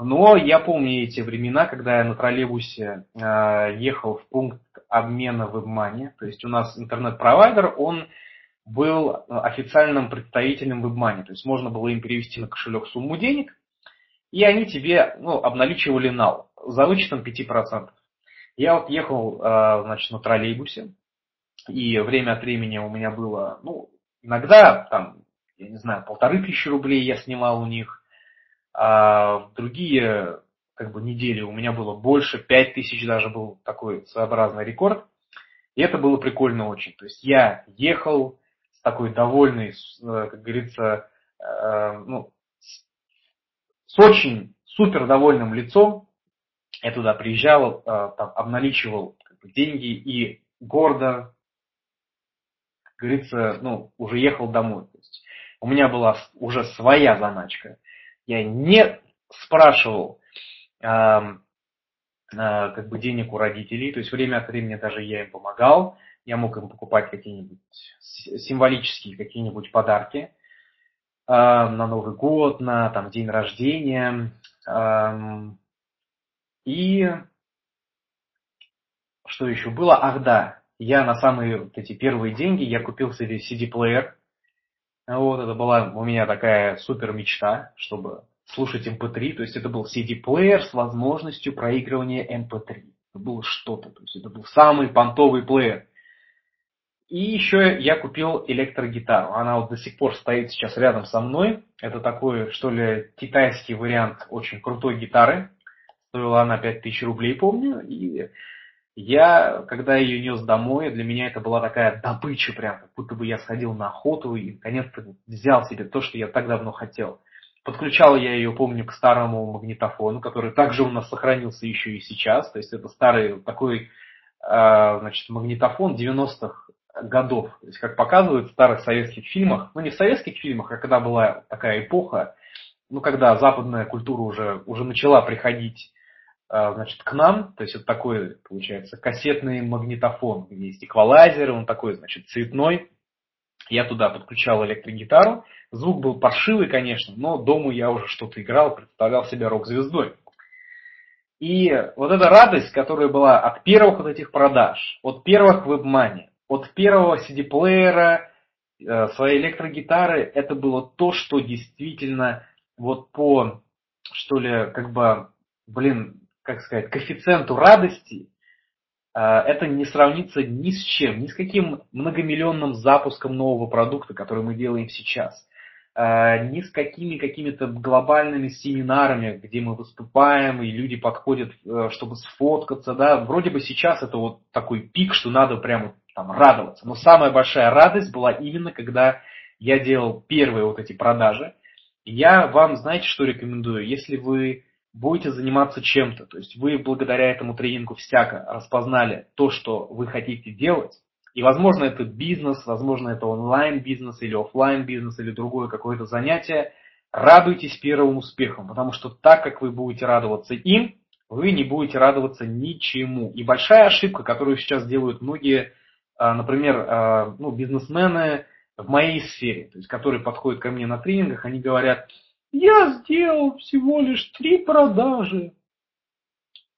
Но 0.00 0.36
я 0.36 0.60
помню 0.60 1.02
эти 1.02 1.20
времена, 1.20 1.66
когда 1.66 1.98
я 1.98 2.04
на 2.04 2.14
троллейбусе 2.14 3.04
э, 3.14 3.76
ехал 3.78 4.18
в 4.18 4.28
пункт 4.28 4.62
обмена 4.88 5.48
в 5.48 5.56
WebMoney. 5.56 6.10
То 6.18 6.26
есть 6.26 6.44
у 6.44 6.48
нас 6.48 6.78
интернет-провайдер, 6.78 7.74
он 7.76 8.06
был 8.64 9.24
официальным 9.28 10.08
представителем 10.08 10.86
WebMoney. 10.86 11.24
То 11.24 11.32
есть 11.32 11.44
можно 11.44 11.70
было 11.70 11.88
им 11.88 12.00
перевести 12.00 12.40
на 12.40 12.46
кошелек 12.46 12.86
сумму 12.86 13.16
денег, 13.16 13.52
и 14.30 14.44
они 14.44 14.66
тебе 14.66 15.16
ну, 15.18 15.42
обналичивали 15.42 16.10
нал 16.10 16.50
за 16.64 16.86
вычетом 16.86 17.22
5%. 17.22 17.88
Я 18.56 18.78
вот 18.78 18.90
ехал 18.90 19.40
э, 19.42 19.82
значит, 19.82 20.12
на 20.12 20.20
троллейбусе, 20.20 20.92
и 21.68 21.98
время 21.98 22.32
от 22.32 22.42
времени 22.42 22.78
у 22.78 22.88
меня 22.88 23.10
было, 23.10 23.58
ну, 23.64 23.88
иногда 24.22 24.86
там, 24.90 25.22
я 25.56 25.68
не 25.68 25.76
знаю, 25.76 26.04
полторы 26.06 26.40
тысячи 26.42 26.68
рублей 26.68 27.02
я 27.02 27.16
снимал 27.16 27.60
у 27.60 27.66
них, 27.66 27.97
а 28.80 29.38
в 29.38 29.54
другие 29.54 30.40
как 30.74 30.92
бы 30.92 31.02
недели 31.02 31.40
у 31.40 31.50
меня 31.50 31.72
было 31.72 31.96
больше, 31.96 32.38
пять 32.38 32.74
тысяч 32.74 33.04
даже 33.04 33.28
был 33.28 33.58
такой 33.64 34.06
своеобразный 34.06 34.64
рекорд. 34.64 35.04
И 35.74 35.82
это 35.82 35.98
было 35.98 36.16
прикольно 36.16 36.68
очень. 36.68 36.92
То 36.92 37.06
есть 37.06 37.24
я 37.24 37.64
ехал 37.76 38.38
с 38.70 38.80
такой 38.82 39.12
довольной, 39.12 39.70
э, 39.70 40.28
как 40.30 40.42
говорится, 40.42 41.10
э, 41.40 41.98
ну, 42.06 42.32
с 43.86 43.98
очень 43.98 44.54
супер 44.64 45.08
довольным 45.08 45.54
лицом. 45.54 46.08
Я 46.80 46.92
туда 46.92 47.14
приезжал, 47.14 47.80
э, 47.80 47.82
там, 48.16 48.30
обналичивал 48.36 49.16
как 49.24 49.40
бы, 49.40 49.50
деньги 49.50 49.86
и 49.86 50.44
гордо 50.60 51.34
говорится, 52.96 53.58
ну, 53.60 53.92
уже 53.98 54.18
ехал 54.18 54.48
домой. 54.48 54.84
То 54.84 54.98
есть 54.98 55.24
у 55.60 55.66
меня 55.66 55.88
была 55.88 56.16
уже 56.34 56.62
своя 56.62 57.18
заначка. 57.18 57.78
Я 58.28 58.44
не 58.44 59.00
спрашивал 59.30 60.20
э, 60.82 60.86
э, 60.86 61.36
как 62.30 62.88
бы 62.90 62.98
денег 62.98 63.32
у 63.32 63.38
родителей, 63.38 63.90
то 63.90 64.00
есть 64.00 64.12
время 64.12 64.36
от 64.36 64.48
времени 64.48 64.74
даже 64.74 65.02
я 65.02 65.24
им 65.24 65.30
помогал, 65.30 65.96
я 66.26 66.36
мог 66.36 66.54
им 66.58 66.68
покупать 66.68 67.10
какие-нибудь 67.10 67.58
символические 67.98 69.16
какие-нибудь 69.16 69.72
подарки 69.72 70.18
э, 70.18 70.30
на 71.26 71.86
Новый 71.86 72.14
год, 72.14 72.60
на 72.60 72.90
там, 72.90 73.08
день 73.08 73.30
рождения. 73.30 74.30
Э, 74.68 75.48
и 76.66 77.08
что 79.24 79.48
еще 79.48 79.70
было? 79.70 80.04
Ах 80.04 80.22
да, 80.22 80.60
я 80.78 81.02
на 81.02 81.14
самые 81.14 81.62
вот 81.62 81.78
эти 81.78 81.94
первые 81.94 82.34
деньги, 82.34 82.62
я 82.62 82.82
купил 82.82 83.14
себе 83.14 83.38
CD-плеер. 83.38 84.17
Вот, 85.08 85.40
это 85.40 85.54
была 85.54 85.90
у 85.94 86.04
меня 86.04 86.26
такая 86.26 86.76
супер 86.76 87.12
мечта, 87.12 87.72
чтобы 87.76 88.24
слушать 88.44 88.86
MP3. 88.86 89.30
Эм 89.30 89.36
то 89.36 89.42
есть 89.42 89.56
это 89.56 89.70
был 89.70 89.86
CD-плеер 89.86 90.62
с 90.64 90.74
возможностью 90.74 91.54
проигрывания 91.54 92.24
MP3. 92.24 92.74
Эм 92.74 92.92
это 93.14 93.24
было 93.24 93.42
что-то. 93.42 93.90
То 93.90 94.02
есть 94.02 94.16
это 94.16 94.28
был 94.28 94.44
самый 94.44 94.88
понтовый 94.88 95.42
плеер. 95.42 95.86
И 97.08 97.18
еще 97.18 97.80
я 97.80 97.96
купил 97.96 98.44
электрогитару. 98.46 99.32
Она 99.32 99.58
вот 99.58 99.70
до 99.70 99.78
сих 99.78 99.96
пор 99.96 100.14
стоит 100.14 100.50
сейчас 100.50 100.76
рядом 100.76 101.06
со 101.06 101.20
мной. 101.20 101.64
Это 101.80 102.00
такой, 102.00 102.50
что 102.52 102.68
ли, 102.68 103.10
китайский 103.16 103.74
вариант 103.74 104.26
очень 104.28 104.60
крутой 104.60 104.98
гитары. 104.98 105.50
Стоила 106.10 106.42
она 106.42 106.58
5000 106.58 107.02
рублей, 107.04 107.34
помню. 107.34 107.80
И 107.80 108.28
я, 109.00 109.62
когда 109.68 109.96
ее 109.96 110.20
нес 110.20 110.42
домой, 110.42 110.90
для 110.90 111.04
меня 111.04 111.28
это 111.28 111.38
была 111.38 111.60
такая 111.60 112.00
добыча 112.00 112.52
прям, 112.52 112.80
как 112.80 112.90
будто 112.96 113.14
бы 113.14 113.26
я 113.26 113.38
сходил 113.38 113.72
на 113.72 113.88
охоту 113.88 114.34
и 114.34 114.54
наконец-то 114.54 115.04
взял 115.28 115.64
себе 115.66 115.84
то, 115.84 116.00
что 116.00 116.18
я 116.18 116.26
так 116.26 116.48
давно 116.48 116.72
хотел. 116.72 117.20
Подключал 117.62 118.16
я 118.16 118.34
ее, 118.34 118.50
помню, 118.52 118.84
к 118.84 118.92
старому 118.92 119.52
магнитофону, 119.52 120.20
который 120.20 120.50
также 120.50 120.82
у 120.82 120.90
нас 120.90 121.08
сохранился 121.08 121.64
еще 121.64 121.92
и 121.92 122.00
сейчас. 122.00 122.50
То 122.50 122.58
есть 122.58 122.72
это 122.72 122.88
старый 122.88 123.40
такой 123.40 123.88
а, 124.40 124.98
значит, 124.98 125.28
магнитофон 125.28 125.94
90-х 125.94 126.54
годов. 127.02 127.56
То 127.60 127.66
есть 127.68 127.78
как 127.78 127.94
показывают 127.94 128.48
в 128.48 128.52
старых 128.52 128.80
советских 128.80 129.26
фильмах, 129.26 129.70
ну 129.76 129.80
не 129.80 129.90
в 129.90 129.94
советских 129.94 130.38
фильмах, 130.38 130.72
а 130.72 130.76
когда 130.76 130.98
была 130.98 131.44
такая 131.48 131.84
эпоха, 131.84 132.34
ну 132.90 133.00
когда 133.00 133.36
западная 133.36 133.84
культура 133.84 134.22
уже, 134.22 134.62
уже 134.66 134.82
начала 134.82 135.22
приходить 135.22 135.92
значит, 136.48 137.02
к 137.02 137.12
нам, 137.12 137.52
то 137.54 137.62
есть 137.64 137.74
это 137.74 137.84
такой, 137.84 138.36
получается, 138.48 138.96
кассетный 138.96 139.60
магнитофон, 139.60 140.46
где 140.50 140.68
есть 140.68 140.82
эквалайзер, 140.82 141.52
он 141.52 141.66
такой, 141.66 141.94
значит, 141.94 142.26
цветной. 142.28 142.90
Я 143.68 143.84
туда 143.84 144.08
подключал 144.08 144.64
электрогитару. 144.64 145.44
Звук 145.70 146.00
был 146.00 146.18
паршивый, 146.18 146.68
конечно, 146.68 147.14
но 147.16 147.36
дома 147.36 147.72
я 147.72 147.90
уже 147.90 148.06
что-то 148.06 148.40
играл, 148.40 148.74
представлял 148.76 149.26
себя 149.26 149.50
рок-звездой. 149.50 150.14
И 151.40 151.70
вот 151.96 152.10
эта 152.10 152.28
радость, 152.30 152.72
которая 152.72 153.08
была 153.08 153.38
от 153.38 153.62
первых 153.62 153.98
вот 153.98 154.08
этих 154.08 154.32
продаж, 154.32 154.98
от 155.02 155.22
первых 155.22 155.66
веб-мани, 155.66 156.30
от 156.48 156.72
первого 156.74 157.16
CD-плеера, 157.16 158.30
э, 158.80 159.08
своей 159.08 159.38
электрогитары, 159.40 160.22
это 160.34 160.54
было 160.54 160.90
то, 160.96 161.12
что 161.12 161.38
действительно 161.38 162.44
вот 162.76 163.12
по, 163.12 163.62
что 164.12 164.38
ли, 164.38 164.72
как 164.72 164.92
бы, 164.92 165.28
блин, 165.68 166.22
как 166.48 166.62
сказать, 166.62 166.88
коэффициенту 166.88 167.56
радости, 167.56 168.30
а, 169.12 169.42
это 169.42 169.66
не 169.66 169.84
сравнится 169.84 170.42
ни 170.42 170.70
с 170.70 170.82
чем, 170.82 171.20
ни 171.20 171.26
с 171.26 171.34
каким 171.34 171.82
многомиллионным 171.92 172.72
запуском 172.72 173.36
нового 173.36 173.68
продукта, 173.68 174.14
который 174.14 174.42
мы 174.42 174.54
делаем 174.54 174.88
сейчас. 174.88 175.46
э, 176.00 176.50
ни 176.50 176.60
с 176.60 176.70
какими 176.70 177.16
какими-то 177.16 177.66
глобальными 177.66 178.48
семинарами, 178.48 179.40
где 179.42 179.60
мы 179.60 179.74
выступаем, 179.74 180.62
и 180.62 180.70
люди 180.70 180.94
подходят, 180.94 181.50
э, 181.66 181.88
чтобы 181.90 182.14
сфоткаться, 182.14 182.94
да, 182.94 183.24
вроде 183.24 183.50
бы 183.50 183.58
сейчас 183.58 184.00
это 184.00 184.16
вот 184.16 184.40
такой 184.52 184.82
пик, 184.82 185.12
что 185.12 185.30
надо 185.30 185.56
прямо 185.56 185.96
там 186.14 186.30
радоваться. 186.30 186.86
Но 186.86 186.94
самая 186.94 187.32
большая 187.32 187.70
радость 187.70 188.12
была 188.12 188.30
именно, 188.30 188.70
когда 188.70 189.22
я 189.58 189.80
делал 189.80 190.24
первые 190.28 190.66
вот 190.66 190.78
эти 190.78 190.92
продажи. 190.92 191.54
Я 192.04 192.46
вам, 192.46 192.76
знаете, 192.76 193.06
что 193.08 193.24
рекомендую? 193.24 193.84
Если 193.84 194.18
вы 194.18 194.66
будете 194.92 195.30
заниматься 195.30 195.82
чем-то, 195.82 196.26
то 196.26 196.38
есть 196.38 196.56
вы 196.56 196.78
благодаря 196.78 197.30
этому 197.30 197.54
тренингу 197.54 197.94
всяко 197.94 198.44
распознали 198.48 199.26
то, 199.34 199.50
что 199.50 199.86
вы 199.86 200.06
хотите 200.06 200.50
делать, 200.50 200.92
и, 201.38 201.42
возможно, 201.42 201.84
это 201.84 202.02
бизнес, 202.02 202.66
возможно, 202.66 203.10
это 203.10 203.26
онлайн-бизнес 203.26 204.20
или 204.22 204.34
офлайн 204.34 204.84
бизнес 204.84 205.20
или 205.20 205.30
другое 205.30 205.68
какое-то 205.68 206.04
занятие. 206.04 206.72
Радуйтесь 207.12 207.76
первым 207.76 208.16
успехам, 208.16 208.66
потому 208.66 208.90
что 208.90 209.08
так 209.08 209.44
как 209.44 209.62
вы 209.62 209.70
будете 209.70 210.04
радоваться 210.04 210.54
им, 210.54 210.96
вы 211.28 211.52
не 211.52 211.62
будете 211.62 211.98
радоваться 211.98 212.44
ничему. 212.44 213.30
И 213.36 213.44
большая 213.44 213.86
ошибка, 213.86 214.24
которую 214.24 214.56
сейчас 214.56 214.84
делают 214.86 215.20
многие, 215.20 215.74
а, 216.16 216.34
например, 216.34 216.76
а, 216.88 217.36
ну, 217.38 217.52
бизнесмены 217.52 218.46
в 218.76 218.88
моей 218.88 219.20
сфере, 219.20 219.68
то 219.72 219.78
есть 219.78 219.88
которые 219.88 220.20
подходят 220.20 220.60
ко 220.60 220.72
мне 220.72 220.88
на 220.88 220.98
тренингах, 220.98 221.44
они 221.44 221.60
говорят, 221.60 222.08
я 222.52 222.92
сделал 222.92 223.56
всего 223.58 224.00
лишь 224.00 224.30
три 224.38 224.58
продажи. 224.58 225.54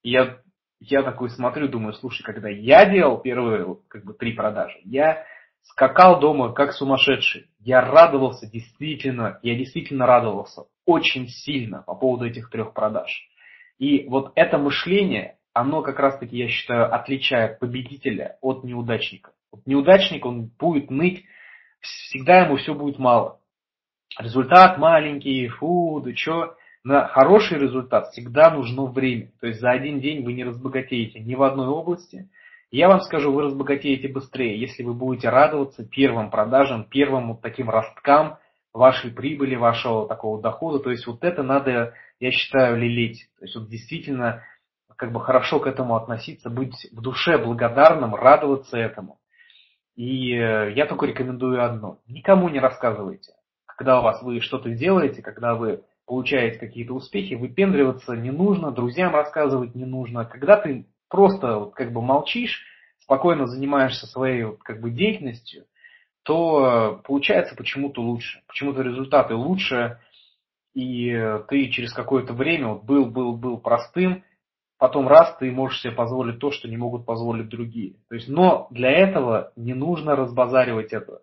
Я 0.03 0.41
я 0.81 1.03
такой 1.03 1.29
смотрю, 1.29 1.69
думаю, 1.69 1.93
слушай, 1.93 2.23
когда 2.23 2.49
я 2.49 2.87
делал 2.87 3.19
первые 3.19 3.77
как 3.89 4.05
бы 4.05 4.15
три 4.15 4.33
продажи, 4.33 4.79
я 4.85 5.25
скакал 5.63 6.21
дома 6.21 6.53
как 6.53 6.73
сумасшедший. 6.73 7.51
Я 7.59 7.83
радовался 7.83 8.51
действительно, 8.51 9.39
я 9.43 9.55
действительно 9.55 10.07
радовался 10.07 10.63
очень 10.87 11.29
сильно 11.29 11.83
по 11.83 11.95
поводу 11.95 12.27
этих 12.27 12.49
трех 12.51 12.73
продаж. 12.73 13.11
И 13.79 14.07
вот 14.09 14.33
это 14.35 14.57
мышление, 14.59 15.39
оно 15.53 15.83
как 15.83 15.99
раз 15.99 16.19
таки, 16.19 16.37
я 16.37 16.49
считаю, 16.49 16.93
отличает 16.95 17.59
победителя 17.59 18.39
от 18.41 18.65
неудачника. 18.65 19.33
Вот 19.53 19.67
неудачник, 19.67 20.25
он 20.25 20.51
будет 20.59 20.91
ныть, 20.91 21.25
всегда 21.81 22.47
ему 22.47 22.57
все 22.57 22.75
будет 22.75 22.99
мало. 22.99 23.40
Результат 24.19 24.79
маленький, 24.79 25.49
фу, 25.49 26.01
да 26.05 26.13
чё 26.13 26.55
на 26.83 27.07
хороший 27.07 27.59
результат 27.59 28.09
всегда 28.09 28.51
нужно 28.51 28.87
время. 28.87 29.31
То 29.41 29.47
есть 29.47 29.61
за 29.61 29.71
один 29.71 30.01
день 30.01 30.25
вы 30.25 30.33
не 30.33 30.45
разбогатеете 30.45 31.21
ни 31.21 31.35
в 31.35 31.43
одной 31.43 31.69
области. 31.69 32.29
Я 32.71 32.89
вам 32.89 33.01
скажу, 33.01 33.33
вы 33.33 33.43
разбогатеете 33.43 34.09
быстрее, 34.09 34.59
если 34.59 34.83
вы 34.83 34.95
будете 34.95 35.29
радоваться 35.29 35.85
первым 35.85 36.31
продажам, 36.31 36.85
первым 36.85 37.33
вот 37.33 37.41
таким 37.41 37.69
росткам 37.69 38.39
вашей 38.73 39.11
прибыли, 39.11 39.57
вашего 39.57 40.07
такого 40.07 40.41
дохода. 40.41 40.79
То 40.79 40.91
есть 40.91 41.07
вот 41.07 41.25
это 41.25 41.43
надо, 41.43 41.95
я 42.21 42.31
считаю, 42.31 42.79
лелеять. 42.79 43.29
То 43.39 43.45
есть 43.45 43.57
вот 43.57 43.69
действительно 43.69 44.45
как 44.97 45.13
бы 45.13 45.21
хорошо 45.21 45.61
к 45.61 45.67
этому 45.67 45.97
относиться, 45.97 46.51
быть 46.51 46.89
в 46.93 47.01
душе 47.01 47.39
благодарным, 47.39 48.15
радоваться 48.15 48.77
этому. 48.77 49.19
И 49.97 50.33
э, 50.33 50.73
я 50.75 50.87
только 50.87 51.07
рекомендую 51.07 51.65
одно. 51.65 51.99
Никому 52.07 52.49
не 52.49 52.61
рассказывайте. 52.61 53.33
Когда 53.81 54.01
у 54.01 54.03
вас 54.03 54.23
вы 54.23 54.41
что-то 54.41 54.69
делаете, 54.69 55.23
когда 55.23 55.55
вы 55.55 55.85
получаете 56.05 56.59
какие-то 56.59 56.93
успехи, 56.93 57.33
выпендриваться 57.33 58.15
не 58.15 58.31
нужно, 58.31 58.73
друзьям 58.73 59.15
рассказывать 59.15 59.75
не 59.75 59.87
нужно. 59.87 60.27
Когда 60.27 60.59
ты 60.59 60.85
просто 61.09 61.57
вот 61.57 61.73
как 61.73 61.91
бы 61.91 62.03
молчишь, 62.03 62.63
спокойно 62.99 63.47
занимаешься 63.47 64.07
своей 64.07 64.45
вот 64.45 64.59
как 64.63 64.83
бы 64.83 64.91
деятельностью, 64.91 65.65
то 66.25 67.01
получается 67.07 67.57
почему-то 67.57 68.03
лучше. 68.03 68.43
Почему-то 68.49 68.83
результаты 68.83 69.35
лучше, 69.35 69.99
и 70.75 71.19
ты 71.49 71.71
через 71.71 71.95
какое-то 71.95 72.35
время 72.35 72.75
вот 72.75 72.85
был, 72.85 73.07
был, 73.07 73.35
был 73.35 73.57
простым, 73.57 74.25
потом 74.77 75.09
раз 75.09 75.39
ты 75.39 75.51
можешь 75.51 75.81
себе 75.81 75.93
позволить 75.95 76.39
то, 76.39 76.51
что 76.51 76.69
не 76.69 76.77
могут 76.77 77.07
позволить 77.07 77.49
другие. 77.49 77.95
То 78.11 78.17
есть, 78.17 78.29
но 78.29 78.67
для 78.71 78.91
этого 78.91 79.55
не 79.57 79.73
нужно 79.73 80.17
разбазаривать 80.17 80.93
это. 80.93 81.23